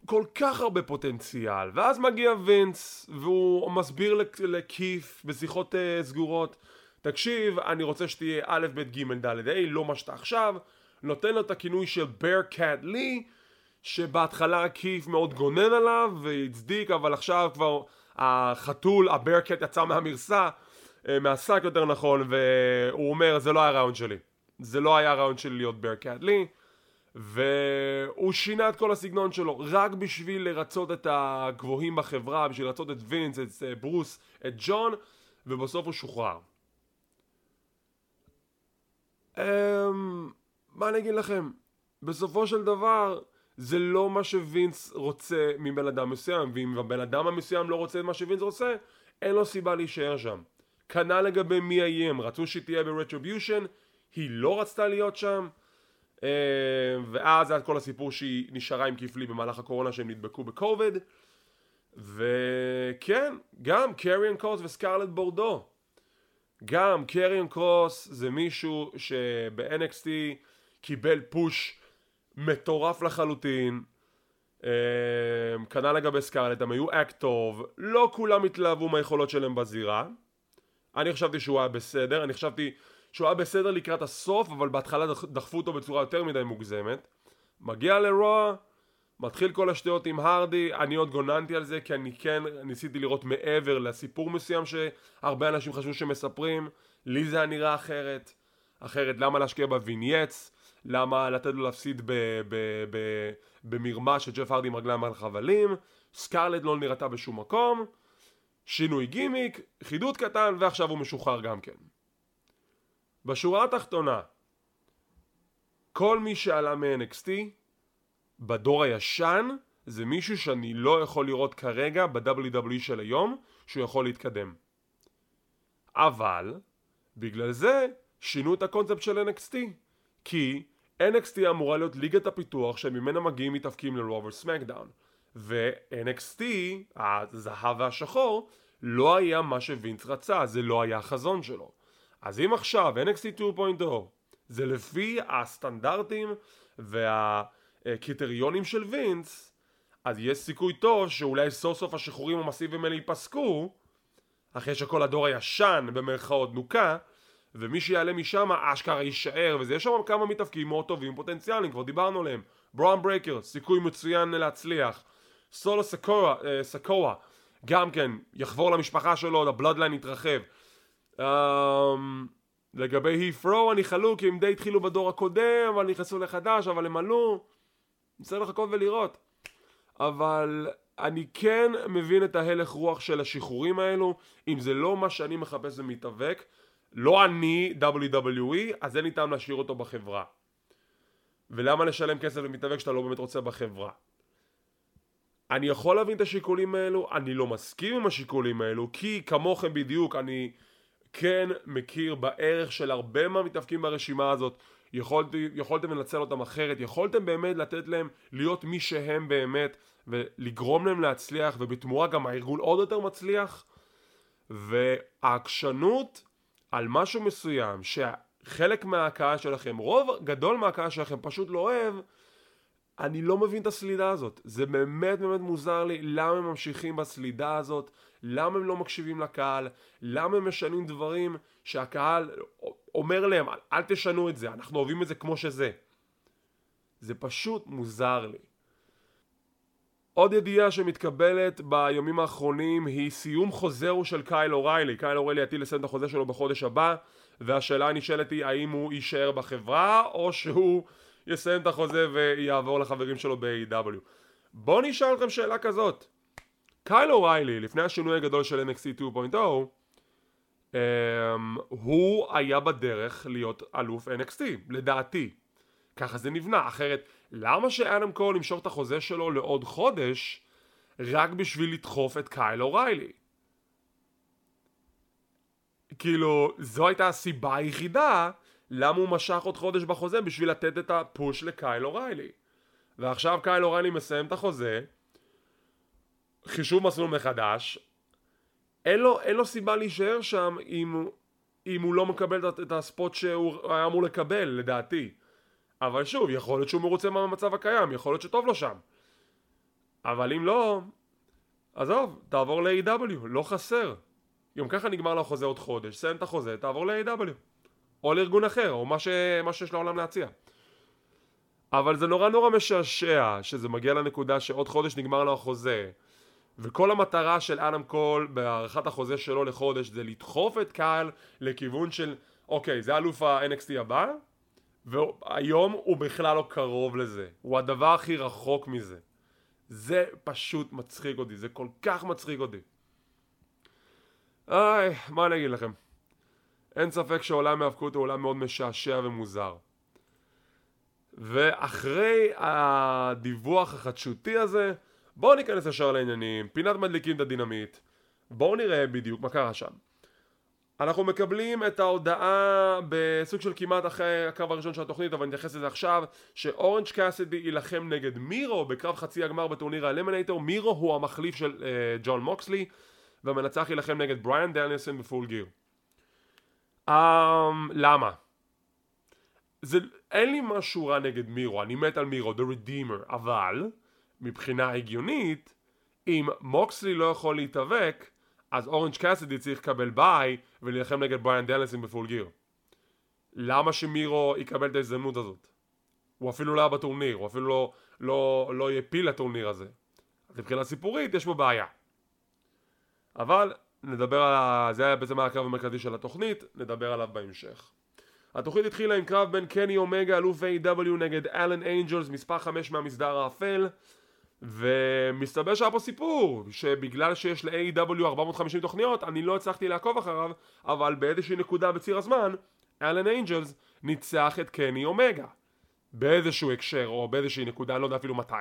וכל 0.04 0.24
כך 0.36 0.62
הרבה 0.62 0.82
פוטנציאל. 0.82 1.70
ואז 1.74 2.00
מגיע 2.00 2.32
וינס, 2.46 3.10
והוא 3.10 3.72
מסביר 3.72 4.24
לכיף 4.40 5.22
בשיחות 5.26 5.76
uh, 5.76 6.04
סגורות, 6.04 6.56
תקשיב, 7.02 7.60
אני 7.60 7.84
רוצה 7.84 8.08
שתהיה 8.08 8.44
א', 8.48 8.68
ב', 8.74 8.82
ג', 8.82 9.14
ד', 9.14 9.48
ה', 9.48 9.62
לא 9.68 9.86
מה 9.86 9.96
שאתה 9.96 10.14
עכשיו, 10.14 10.56
נותן 11.04 11.34
לו 11.34 11.42
את 11.42 11.52
הכינוי 11.52 11.88
של 11.88 12.06
bear 12.22 12.56
cat 12.56 12.84
לי, 12.84 13.24
שבהתחלה 13.84 14.70
כיף 14.70 15.08
מאוד 15.08 15.34
גונן 15.34 15.74
עליו 15.74 16.12
והצדיק, 16.24 16.92
אבל 16.92 17.14
עכשיו 17.14 17.52
כבר 17.54 17.84
החתול, 18.16 19.10
הbear 19.10 19.48
cat 19.48 19.64
יצא 19.64 19.86
מהמרסה, 19.86 20.50
אה, 21.08 21.20
מהשק 21.20 21.62
יותר 21.64 21.86
נכון, 21.86 22.28
והוא 22.30 23.10
אומר, 23.10 23.40
זה 23.40 23.54
לא 23.54 23.60
היה 23.60 23.72
רעיון 23.72 23.96
שלי. 23.96 24.18
זה 24.60 24.80
לא 24.80 24.98
היה 24.98 25.14
רעיון 25.14 25.38
שלי 25.38 25.58
להיות 25.58 25.76
bear 25.76 26.04
cat 26.04 26.26
לי. 26.26 26.48
והוא 27.16 28.32
שינה 28.32 28.70
את 28.70 28.76
כל 28.76 28.92
הסגנון 28.92 29.32
שלו 29.32 29.60
רק 29.60 29.92
בשביל 29.92 30.42
לרצות 30.50 30.92
את 30.92 31.08
הגבוהים 31.10 31.96
בחברה, 31.96 32.48
בשביל 32.48 32.68
לרצות 32.68 32.92
את 32.92 32.98
וינס, 33.08 33.40
את 33.40 33.64
אה, 33.64 33.76
ברוס, 33.76 34.20
את 34.48 34.54
ג'ון, 34.58 34.94
ובסוף 35.48 35.86
הוא 35.86 35.94
שוחרר. 35.94 36.38
Um, 39.36 39.42
מה 40.76 40.90
אני 40.90 40.98
אגיד 40.98 41.14
לכם? 41.14 41.50
בסופו 42.02 42.48
של 42.48 42.64
דבר 42.64 43.22
זה 43.58 43.80
לא 43.80 44.10
מה 44.10 44.24
שווינס 44.24 44.92
רוצה 44.96 45.52
מבן 45.60 45.88
אדם 45.88 46.10
מסוים, 46.10 46.52
ואם 46.54 46.78
הבן 46.78 47.00
אדם 47.00 47.28
המסוים 47.28 47.70
לא 47.70 47.76
רוצה 47.76 48.00
את 48.00 48.06
מה 48.06 48.14
שווינס 48.14 48.42
רוצה, 48.42 48.76
אין 49.22 49.36
לו 49.36 49.46
סיבה 49.46 49.76
להישאר 49.76 50.18
שם. 50.18 50.42
כנ"ל 50.90 51.22
לגבי 51.22 51.60
מי 51.60 51.82
איים, 51.82 52.22
רצו 52.22 52.48
שהיא 52.48 52.64
תהיה 52.64 52.84
ברטריביושן, 52.84 53.66
היא 54.16 54.30
לא 54.30 54.62
רצתה 54.62 54.88
להיות 54.88 55.16
שם, 55.16 55.48
אה, 56.24 56.30
ואז 57.12 57.52
היה 57.52 57.62
כל 57.62 57.78
הסיפור 57.78 58.12
שהיא 58.12 58.50
נשארה 58.52 58.86
עם 58.86 58.96
כיפלי 58.96 59.26
במהלך 59.26 59.60
הקורונה 59.60 59.92
שהם 59.92 60.10
נדבקו 60.10 60.44
בקוביד, 60.44 60.98
וכן, 61.98 63.34
גם 63.62 63.94
קריאן 63.94 64.38
קרוס 64.38 64.62
וסקרלט 64.64 65.10
בורדו. 65.10 65.66
גם 66.66 67.06
קריאן 67.06 67.48
קרוס 67.48 68.08
זה 68.12 68.30
מישהו 68.30 68.92
שב-NXT 68.98 70.08
קיבל 70.82 71.22
פוש 71.30 71.80
מטורף 72.36 73.02
לחלוטין. 73.02 73.82
אמ, 74.64 75.66
כנ"ל 75.66 75.92
לגבי 75.92 76.22
סקארלט, 76.22 76.62
הם 76.62 76.72
היו 76.72 76.86
אקט 76.92 77.20
טוב, 77.20 77.66
לא 77.78 78.12
כולם 78.14 78.44
התלהבו 78.44 78.90
מהיכולות 78.90 79.30
שלהם 79.30 79.56
בזירה. 79.56 80.08
אני 80.96 81.14
חשבתי 81.14 81.40
שהוא 81.40 81.60
היה 81.60 81.68
בסדר, 81.68 82.24
אני 82.24 82.34
חשבתי 82.34 82.72
שהוא 83.12 83.28
היה 83.28 83.36
בסדר 83.36 83.72
לקראת 83.72 84.02
הסוף, 84.02 84.50
אבל 84.50 84.70
בהתחלה 84.70 85.06
דחפו 85.24 85.58
אותו 85.58 85.74
בצורה 85.74 86.02
יותר 86.02 86.24
מדי 86.24 86.44
מוגזמת. 86.44 87.08
מגיע 87.62 88.00
לרוע, 88.00 88.56
מתחיל 89.20 89.52
כל 89.52 89.70
השטויות 89.70 90.08
עם 90.08 90.20
הרדי, 90.20 90.74
אני 90.74 90.96
עוד 90.96 91.10
גוננתי 91.10 91.56
על 91.56 91.64
זה 91.64 91.82
כי 91.82 91.94
אני 91.94 92.16
כן 92.18 92.44
ניסיתי 92.64 93.00
לראות 93.00 93.24
מעבר 93.24 93.78
לסיפור 93.78 94.30
מסוים 94.30 94.64
שהרבה 94.66 95.50
אנשים 95.50 95.74
חשבו 95.74 95.94
שמספרים, 95.94 96.70
לי 97.06 97.24
זה 97.24 97.38
היה 97.38 97.46
נראה 97.46 97.76
אחרת, 97.76 98.34
אחרת 98.80 99.16
למה 99.20 99.40
להשקיע 99.40 99.66
ב 99.66 99.74
vignettes, 99.74 100.52
למה 100.86 101.30
לתת 101.30 101.54
לו 101.54 101.64
להפסיד 101.64 102.12
במרמה 103.64 104.20
של 104.20 104.32
ג'ף 104.32 104.52
הרדי 104.52 104.68
עם 104.68 104.76
רגליים 104.76 105.04
על 105.04 105.14
חבלים, 105.14 105.76
סקרלט 106.14 106.64
לא 106.64 106.78
נראתה 106.78 107.08
בשום 107.08 107.40
מקום, 107.40 107.86
שינוי 108.66 109.06
גימיק, 109.06 109.60
חידוד 109.84 110.18
קטן 110.18 110.56
ועכשיו 110.60 110.90
הוא 110.90 110.98
משוחרר 110.98 111.42
גם 111.42 111.62
כן. 111.62 111.76
בשורה 113.26 113.64
התחתונה, 113.64 114.22
כל 115.94 116.20
מי 116.20 116.36
שעלה 116.36 116.76
מ-NXT 116.76 117.30
בדור 118.40 118.84
הישן 118.84 119.50
זה 119.86 120.06
מישהו 120.06 120.38
שאני 120.38 120.74
לא 120.74 121.02
יכול 121.02 121.28
לראות 121.28 121.54
כרגע 121.54 122.08
ב-WWE 122.08 122.80
של 122.80 123.00
היום 123.00 123.42
שהוא 123.68 123.84
יכול 123.84 124.06
להתקדם. 124.06 124.54
אבל 125.96 126.60
בגלל 127.18 127.52
זה 127.52 127.88
שינו 128.20 128.54
את 128.54 128.64
הקונספט 128.64 129.02
של 129.02 129.28
NXT 129.30 129.56
כי 130.24 130.64
NXT 131.10 131.50
אמורה 131.50 131.78
להיות 131.78 131.96
ליגת 131.96 132.28
הפיתוח 132.28 132.78
שממנה 132.78 133.20
מגיעים 133.20 133.54
מתאפקים 133.54 133.98
לרובר 133.98 134.32
סמקדאון 134.32 134.90
ו-NXT, 135.36 136.42
הזהב 136.96 137.80
והשחור, 137.80 138.50
לא 138.82 139.16
היה 139.16 139.42
מה 139.42 139.62
שווינץ 139.62 140.06
רצה, 140.06 140.46
זה 140.46 140.62
לא 140.62 140.82
היה 140.82 140.98
החזון 140.98 141.44
שלו. 141.44 141.72
אז 142.22 142.40
אם 142.40 142.54
עכשיו 142.54 142.94
NXT 143.04 143.42
2.0 143.58 143.84
זה 144.50 144.66
לפי 144.66 145.20
הסטנדרטים 145.28 146.36
והקריטריונים 146.80 148.64
של 148.64 148.84
וינץ, 148.84 149.54
אז 150.04 150.20
יש 150.20 150.38
סיכוי 150.38 150.74
טוב 150.74 151.10
שאולי 151.10 151.52
סוף 151.52 151.78
סוף 151.78 151.94
השחרורים 151.94 152.38
המסיביים 152.40 152.84
האלה 152.84 152.96
ייפסקו, 152.96 153.74
אחרי 154.54 154.76
שכל 154.76 155.02
הדור 155.02 155.26
הישן 155.26 155.88
במרכאות 155.94 156.54
נוקה, 156.54 156.98
ומי 157.56 157.82
שיעלה 157.82 158.14
משם 158.14 158.52
אשכרה 158.52 159.04
יישאר 159.04 159.58
וזה 159.60 159.76
יש 159.76 159.84
שם 159.84 159.92
כמה 160.06 160.26
מתאבקים 160.26 160.68
מאוד 160.68 160.86
טובים 160.86 161.16
פוטנציאליים 161.16 161.72
כבר 161.72 161.84
דיברנו 161.84 162.20
עליהם. 162.20 162.42
בראון 162.74 163.02
ברייקר 163.02 163.42
סיכוי 163.42 163.80
מצוין 163.80 164.32
להצליח. 164.32 165.04
סולו 165.52 165.84
סקואה, 165.84 166.36
אה, 166.46 166.64
סקואה 166.64 167.14
גם 167.66 167.92
כן 167.92 168.12
יחבור 168.34 168.72
למשפחה 168.72 169.16
שלו 169.16 169.50
ה 169.50 169.54
Bloodline 169.54 169.94
יתרחב. 169.94 170.40
um, 171.20 171.24
לגבי 172.74 173.14
היפרו 173.14 173.72
אני 173.72 173.84
חלוק 173.84 174.24
הם 174.24 174.40
די 174.40 174.52
התחילו 174.52 174.82
בדור 174.82 175.10
הקודם 175.10 175.70
אבל 175.70 175.86
נכנסו 175.86 176.20
לחדש 176.20 176.68
אבל 176.68 176.86
הם 176.86 176.98
עלו. 176.98 177.44
נצטרך 178.20 178.42
לחכות 178.42 178.70
ולראות. 178.72 179.18
אבל 180.00 180.68
אני 181.00 181.28
כן 181.34 181.72
מבין 181.90 182.24
את 182.24 182.36
ההלך 182.36 182.70
רוח 182.70 183.00
של 183.00 183.22
השחרורים 183.22 183.80
האלו. 183.80 184.18
אם 184.48 184.60
זה 184.60 184.74
לא 184.74 184.98
מה 184.98 185.10
שאני 185.10 185.38
מחפש 185.38 185.80
במתאבק 185.80 186.44
לא 186.94 187.26
אני 187.26 187.74
WWE, 187.82 188.76
אז 188.82 188.98
אין 188.98 189.06
לי 189.06 189.12
טעם 189.12 189.32
להשאיר 189.32 189.56
אותו 189.56 189.76
בחברה. 189.76 190.24
ולמה 191.50 191.86
לשלם 191.86 192.20
כסף 192.20 192.42
למתאבק 192.42 192.80
שאתה 192.80 192.92
לא 192.92 193.02
באמת 193.02 193.20
רוצה 193.20 193.42
בחברה? 193.42 193.92
אני 195.52 195.68
יכול 195.68 195.96
להבין 195.96 196.16
את 196.16 196.22
השיקולים 196.22 196.76
האלו, 196.76 197.10
אני 197.12 197.34
לא 197.34 197.48
מסכים 197.48 197.96
עם 197.96 198.06
השיקולים 198.06 198.62
האלו, 198.62 198.90
כי 198.94 199.24
כמוכם 199.26 199.74
בדיוק, 199.74 200.16
אני 200.16 200.52
כן 201.14 201.50
מכיר 201.66 202.16
בערך 202.16 202.72
של 202.72 202.92
הרבה 202.92 203.28
מהמתאבקים 203.28 203.82
ברשימה 203.82 204.32
הזאת, 204.32 204.58
יכולתי, 204.94 205.50
יכולתם 205.54 205.92
לנצל 205.92 206.18
אותם 206.18 206.42
אחרת, 206.42 206.80
יכולתם 206.80 207.26
באמת 207.26 207.56
לתת 207.56 207.88
להם 207.88 208.10
להיות 208.32 208.64
מי 208.64 208.80
שהם 208.80 209.28
באמת, 209.28 209.78
ולגרום 210.08 210.86
להם 210.86 211.02
להצליח, 211.02 211.56
ובתמורה 211.60 212.08
גם 212.08 212.28
הארגון 212.28 212.60
עוד 212.60 212.80
יותר 212.80 213.00
מצליח, 213.00 213.66
והעקשנות 214.50 216.24
על 216.72 216.88
משהו 216.88 217.22
מסוים 217.22 217.82
שחלק 217.84 218.86
מהקהל 218.86 219.38
שלכם, 219.38 219.78
רוב 219.78 220.10
גדול 220.24 220.58
מהקהל 220.58 220.90
שלכם 220.90 221.16
פשוט 221.22 221.50
לא 221.50 221.60
אוהב, 221.60 221.96
אני 223.00 223.22
לא 223.22 223.38
מבין 223.38 223.62
את 223.62 223.68
הסלידה 223.68 224.10
הזאת. 224.10 224.42
זה 224.44 224.66
באמת 224.66 225.20
באמת 225.20 225.42
מוזר 225.42 225.84
לי 225.84 226.02
למה 226.02 226.32
הם 226.32 226.44
ממשיכים 226.44 226.96
בסלידה 226.96 227.58
הזאת, 227.58 227.92
למה 228.24 228.58
הם 228.60 228.66
לא 228.66 228.78
מקשיבים 228.78 229.20
לקהל, 229.20 229.70
למה 230.02 230.38
הם 230.38 230.48
משנים 230.48 230.86
דברים 230.86 231.38
שהקהל 231.64 232.32
אומר 232.96 233.28
להם, 233.28 233.46
אל 233.74 233.82
תשנו 233.82 234.30
את 234.30 234.38
זה, 234.38 234.48
אנחנו 234.48 234.80
אוהבים 234.80 235.02
את 235.02 235.08
זה 235.08 235.16
כמו 235.16 235.38
שזה. 235.38 235.72
זה 237.00 237.16
פשוט 237.16 237.68
מוזר 237.68 238.28
לי. 238.28 238.38
עוד 240.14 240.34
ידיעה 240.34 240.72
שמתקבלת 240.72 241.62
ביומים 241.62 242.20
האחרונים 242.20 242.86
היא 242.86 243.12
סיום 243.12 243.52
חוזהו 243.52 244.06
של 244.06 244.22
קייל 244.22 244.54
אוריילי. 244.54 244.98
קייל 244.98 245.18
אוריילי 245.18 245.42
עתיד 245.42 245.60
לסיים 245.60 245.80
את 245.80 245.86
החוזה 245.86 246.10
שלו 246.10 246.26
בחודש 246.26 246.64
הבא 246.64 246.96
והשאלה 247.42 247.90
הנשאלת 247.90 248.32
היא 248.32 248.46
האם 248.46 248.72
הוא 248.72 248.94
יישאר 248.94 249.32
בחברה 249.32 250.06
או 250.06 250.34
שהוא 250.34 250.84
יסיים 251.28 251.62
את 251.62 251.68
החוזה 251.68 252.08
ויעבור 252.14 252.80
לחברים 252.80 253.18
שלו 253.18 253.38
ב-AW. 253.38 254.00
בואו 254.54 254.82
נשאל 254.82 255.14
אתכם 255.14 255.30
שאלה 255.30 255.58
כזאת 255.58 256.06
קייל 256.84 257.12
אוריילי 257.12 257.60
לפני 257.60 257.82
השינוי 257.82 258.18
הגדול 258.18 258.44
של 258.44 258.70
NXT 258.70 259.02
2.0 259.02 259.36
um, 260.74 260.76
הוא 261.70 262.36
היה 262.36 262.60
בדרך 262.60 263.28
להיות 263.30 263.64
אלוף 263.76 264.08
NXT 264.08 264.42
לדעתי 264.70 265.30
ככה 265.96 266.18
זה 266.18 266.30
נבנה 266.30 266.68
אחרת 266.68 267.10
למה 267.32 267.70
שאדם 267.70 268.12
קול 268.12 268.36
ימשוך 268.36 268.62
את 268.62 268.66
החוזה 268.66 269.02
שלו 269.02 269.32
לעוד 269.32 269.64
חודש 269.64 270.42
רק 271.00 271.30
בשביל 271.30 271.74
לדחוף 271.74 272.18
את 272.18 272.30
קייל 272.30 272.62
אוריילי? 272.62 273.12
כאילו, 276.00 276.56
זו 276.58 276.88
הייתה 276.88 277.08
הסיבה 277.08 277.56
היחידה 277.56 278.32
למה 278.70 278.98
הוא 278.98 279.10
משך 279.10 279.44
עוד 279.44 279.58
חודש 279.58 279.84
בחוזה 279.84 280.22
בשביל 280.22 280.52
לתת 280.52 280.78
את 280.78 280.92
הפוש 280.92 281.44
לקייל 281.44 281.86
אוריילי. 281.86 282.32
ועכשיו 283.00 283.40
קייל 283.44 283.64
אוריילי 283.64 283.90
מסיים 283.90 284.26
את 284.26 284.32
החוזה 284.32 284.82
חישוב 286.46 286.84
מסלול 286.84 287.10
מחדש, 287.10 287.80
אין 288.86 289.00
לו, 289.00 289.22
אין 289.22 289.36
לו 289.36 289.46
סיבה 289.46 289.76
להישאר 289.76 290.22
שם 290.22 290.58
אם, 290.68 291.08
אם 291.68 291.82
הוא 291.82 291.94
לא 291.94 292.06
מקבל 292.06 292.50
את, 292.50 292.60
את 292.60 292.72
הספוט 292.72 293.14
שהוא 293.14 293.74
היה 293.74 293.86
אמור 293.86 294.04
לקבל, 294.04 294.50
לדעתי. 294.50 295.12
אבל 295.82 296.06
שוב, 296.06 296.30
יכול 296.30 296.60
להיות 296.60 296.70
שהוא 296.70 296.82
מרוצה 296.82 297.10
מהמצב 297.10 297.54
הקיים, 297.54 297.92
יכול 297.92 298.14
להיות 298.14 298.22
שטוב 298.22 298.46
לו 298.46 298.56
שם. 298.56 298.74
אבל 300.06 300.34
אם 300.34 300.46
לא, 300.46 300.82
עזוב, 301.76 302.22
תעבור 302.30 302.64
ל-AW, 302.64 303.18
לא 303.24 303.44
חסר. 303.44 303.96
גם 304.58 304.68
ככה 304.68 304.90
נגמר 304.90 305.14
לו 305.14 305.22
החוזה 305.22 305.46
עוד 305.46 305.60
חודש, 305.60 305.96
סיים 305.98 306.16
את 306.16 306.22
החוזה, 306.22 306.58
תעבור 306.58 306.88
ל-AW. 306.88 307.32
או 308.04 308.14
לארגון 308.14 308.44
אחר, 308.44 308.72
או 308.72 308.86
מה, 308.86 309.00
ש... 309.00 309.08
מה 309.44 309.54
שיש 309.54 309.74
לעולם 309.74 309.98
להציע. 309.98 310.28
אבל 311.74 311.96
זה 311.96 312.08
נורא 312.08 312.30
נורא 312.30 312.50
משעשע 312.50 313.40
שזה 313.42 313.70
מגיע 313.70 313.94
לנקודה 313.94 314.40
שעוד 314.40 314.68
חודש 314.68 314.98
נגמר 314.98 315.24
לו 315.24 315.34
החוזה 315.34 315.92
וכל 316.60 316.92
המטרה 316.92 317.40
של 317.40 317.60
אדם 317.60 317.84
קול 317.84 318.28
בהארכת 318.34 318.88
החוזה 318.88 319.18
שלו 319.18 319.44
לחודש 319.44 319.88
זה 319.88 320.04
לדחוף 320.04 320.58
את 320.58 320.72
קהל 320.72 321.12
לכיוון 321.42 321.92
של 321.92 322.16
אוקיי 322.50 322.82
זה 322.82 322.98
אלוף 322.98 323.22
ה-NXT 323.22 323.80
הבא 323.80 324.12
והיום 324.86 325.72
הוא 325.72 325.98
בכלל 325.98 326.36
לא 326.36 326.48
קרוב 326.50 326.96
לזה. 326.98 327.30
הוא 327.42 327.58
הדבר 327.58 327.94
הכי 327.94 328.18
רחוק 328.18 328.68
מזה. 328.68 329.00
זה 329.68 330.06
פשוט 330.24 330.74
מצחיק 330.74 331.18
אותי 331.18 331.36
זה 331.36 331.50
כל 331.50 331.68
כך 331.82 332.04
מצחיק 332.04 332.40
אותי. 332.40 332.58
איי 334.48 334.96
מה 335.10 335.26
אני 335.26 335.36
אגיד 335.36 335.50
לכם? 335.50 335.72
אין 336.76 336.92
ספק 336.92 337.22
שעולם 337.22 337.62
ההאבקות 337.62 337.96
הוא 337.96 338.02
עולם 338.02 338.22
מאוד 338.22 338.36
משעשע 338.36 339.02
ומוזר. 339.04 339.56
ואחרי 341.14 342.30
הדיווח 342.36 343.74
החדשותי 343.74 344.38
הזה 344.38 344.74
בואו 345.16 345.36
ניכנס 345.36 345.66
ישר 345.66 345.92
לעניינים, 345.92 346.48
פינת 346.48 346.76
מדליקים 346.76 347.16
את 347.16 347.22
הדינמיט. 347.22 347.78
בואו 348.32 348.56
נראה 348.56 348.88
בדיוק 348.88 349.22
מה 349.22 349.30
קרה 349.30 349.54
שם 349.54 349.72
אנחנו 350.82 351.04
מקבלים 351.04 351.64
את 351.64 351.80
ההודעה 351.80 352.80
בסוג 352.90 353.42
של 353.42 353.54
כמעט 353.56 353.86
אחרי 353.86 354.28
הקרב 354.28 354.44
הראשון 354.44 354.74
של 354.74 354.82
התוכנית 354.82 355.14
אבל 355.14 355.24
אני 355.24 355.30
אתייחס 355.30 355.56
לזה 355.56 355.68
עכשיו 355.68 356.04
שאורנג' 356.36 356.88
קאסידי 356.88 357.36
יילחם 357.36 357.90
נגד 357.90 358.18
מירו 358.18 358.66
בקרב 358.66 358.96
חצי 358.96 359.24
הגמר 359.24 359.48
בטורניר 359.48 359.88
ה 359.88 359.93
Eliminator 359.93 360.42
מירו 360.42 360.72
הוא 360.72 360.96
המחליף 360.96 361.36
של 361.36 361.58
uh, 361.58 361.64
ג'ון 362.04 362.22
מוקסלי 362.22 362.66
והמנצח 363.24 363.70
יילחם 363.70 364.02
נגד 364.02 364.24
בריאן 364.24 364.54
דניאלסון 364.54 364.98
ב 364.98 365.03
Full 365.03 365.26
Gear 365.26 365.46
um, 366.90 366.94
למה? 367.72 368.12
זה, 369.62 369.80
אין 370.12 370.32
לי 370.32 370.42
משהו 370.44 370.88
רע 370.88 371.00
נגד 371.00 371.30
מירו, 371.30 371.62
אני 371.62 371.76
מת 371.76 371.98
על 371.98 372.06
מירו, 372.06 372.32
The 372.32 372.42
Redeemer, 372.42 373.14
אבל 373.14 373.72
מבחינה 374.22 374.72
הגיונית, 374.72 375.54
אם 376.08 376.28
מוקסלי 376.42 376.94
לא 376.94 377.06
יכול 377.06 377.36
להתאבק, 377.36 378.10
אז 378.52 378.68
אורנג' 378.68 378.96
קאסידי 378.96 379.38
צריך 379.38 379.60
לקבל 379.60 379.90
ביי 379.90 380.38
ולהילחם 380.62 381.04
נגד 381.04 381.24
בריאן 381.24 381.46
דניאלסון 381.46 381.82
ב 381.82 381.87
Full 381.87 382.08
Gear. 382.08 382.30
למה 383.34 383.74
שמירו 383.74 384.36
יקבל 384.38 384.70
את 384.70 384.76
ההזדמנות 384.76 385.18
הזאת? 385.18 385.48
הוא 386.18 386.30
אפילו 386.30 386.56
לא 386.56 386.62
היה 386.62 386.70
בטורניר, 386.70 387.16
הוא 387.16 387.28
אפילו 387.28 387.48
לא, 387.48 387.74
לא, 388.00 388.52
לא 388.54 388.72
העפיל 388.72 389.10
לטורניר 389.10 389.50
הזה. 389.50 389.68
אז 390.30 390.40
מבחינה 390.40 390.64
סיפורית 390.64 391.14
יש 391.14 391.26
בו 391.26 391.36
בעיה. 391.36 391.66
אבל 393.16 393.54
נדבר 393.84 394.22
על 394.22 394.34
ה... 394.34 394.70
זה 394.74 394.86
היה 394.86 394.96
בעצם 394.96 395.20
הקרב 395.20 395.46
המרכזי 395.46 395.80
של 395.80 395.96
התוכנית, 395.96 396.44
נדבר 396.56 396.94
עליו 396.94 397.10
בהמשך. 397.14 397.72
התוכנית 398.36 398.66
התחילה 398.66 398.96
עם 398.96 399.06
קרב 399.06 399.32
בין 399.32 399.46
קני 399.46 399.78
אומגה 399.78 400.18
אלוף 400.18 400.44
AEW 400.44 400.90
נגד 401.00 401.28
אלן 401.28 401.64
אינג'לס 401.64 402.10
מספר 402.10 402.40
5 402.40 402.72
מהמסדר 402.72 403.18
האפל 403.18 403.70
ומסתבר 404.42 405.56
שהיה 405.56 405.72
פה 405.72 405.80
סיפור 405.80 406.44
שבגלל 406.52 407.16
שיש 407.16 407.46
ל-AEW 407.46 408.06
450 408.06 408.62
תוכניות 408.62 409.04
אני 409.04 409.22
לא 409.22 409.36
הצלחתי 409.36 409.68
לעקוב 409.68 409.98
אחריו 409.98 410.32
אבל 410.66 410.96
באיזושהי 410.96 411.36
נקודה 411.36 411.72
בציר 411.72 411.98
הזמן 411.98 412.34
אלן 412.82 413.08
אינג'לס 413.08 413.54
ניצח 413.84 414.40
את 414.40 414.50
קני 414.50 414.86
אומגה. 414.86 415.26
באיזשהו 415.94 416.52
הקשר 416.52 416.88
או 416.88 417.08
באיזושהי 417.08 417.46
נקודה 417.46 417.74
אני 417.74 417.82
לא 417.82 417.88
יודע 417.88 417.96
אפילו 417.96 418.16
מתי. 418.16 418.36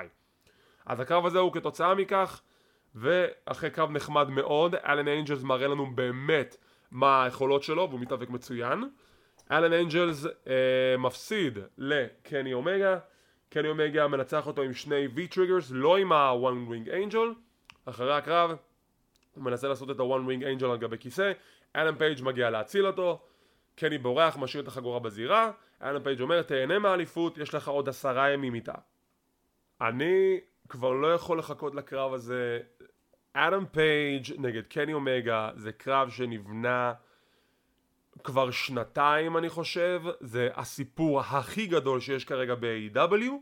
אז 0.87 1.01
הקרב 1.01 1.27
הזה 1.27 1.39
הוא 1.39 1.53
כתוצאה 1.53 1.95
מכך 1.95 2.41
ואחרי 2.95 3.71
קרב 3.71 3.91
נחמד 3.91 4.31
מאוד 4.31 4.75
אלן 4.75 5.09
אינג'לס 5.09 5.43
מראה 5.43 5.69
לנו 5.69 5.87
באמת 5.95 6.57
מה 6.91 7.25
היכולות 7.25 7.63
שלו 7.63 7.89
והוא 7.89 8.01
מתאבק 8.01 8.31
מצוין. 8.31 8.85
אלן 9.51 9.73
אנג'לס 9.73 10.27
אה, 10.27 10.97
מפסיד 10.99 11.59
לקני 11.79 12.53
אומגה 12.53 12.99
קני 13.51 13.69
אומגה 13.69 14.09
מנצח 14.09 14.47
אותו 14.47 14.63
עם 14.63 14.73
שני 14.73 15.07
V-Triggers 15.17 15.71
לא 15.71 15.97
עם 15.97 16.13
ה- 16.13 16.36
One 16.36 16.71
Winged 16.71 16.89
Angel. 16.89 17.35
אחרי 17.85 18.17
הקרב 18.17 18.51
הוא 19.35 19.45
מנסה 19.45 19.69
לעשות 19.69 19.91
את 19.91 20.01
ה- 20.01 20.12
One 20.12 20.29
Winged 20.29 20.43
Angel 20.43 20.65
על 20.65 20.77
גבי 20.77 20.99
כיסא. 20.99 21.33
אדם 21.77 21.95
פייג' 21.99 22.23
מגיע 22.23 22.51
להציל 22.51 22.87
אותו. 22.87 23.23
קני 23.75 23.99
בורח 23.99 24.37
משאיר 24.37 24.63
את 24.63 24.69
החגורה 24.69 25.01
בזירה. 25.01 25.51
אדם 25.83 26.03
פייג' 26.03 26.21
אומר 26.21 26.43
תהנה 26.43 26.79
מהאליפות 26.79 27.39
יש 27.39 27.55
לך 27.55 27.69
עוד 27.69 27.89
עשרה 27.89 28.31
ימים 28.31 28.55
איתה. 28.55 28.75
אני 29.81 30.41
כבר 30.69 30.93
לא 30.93 31.15
יכול 31.15 31.39
לחכות 31.39 31.75
לקרב 31.75 32.13
הזה. 32.13 32.61
אדם 33.33 33.67
פייג' 33.67 34.27
נגד 34.39 34.67
קני 34.67 34.93
אומגה 34.93 35.51
זה 35.55 35.73
קרב 35.73 36.11
שנבנה 36.11 36.93
כבר 38.25 38.51
שנתיים 38.51 39.37
אני 39.37 39.49
חושב, 39.49 40.03
זה 40.21 40.49
הסיפור 40.55 41.21
הכי 41.21 41.67
גדול 41.67 42.01
שיש 42.01 42.25
כרגע 42.25 42.55
ב-AEW 42.55 43.33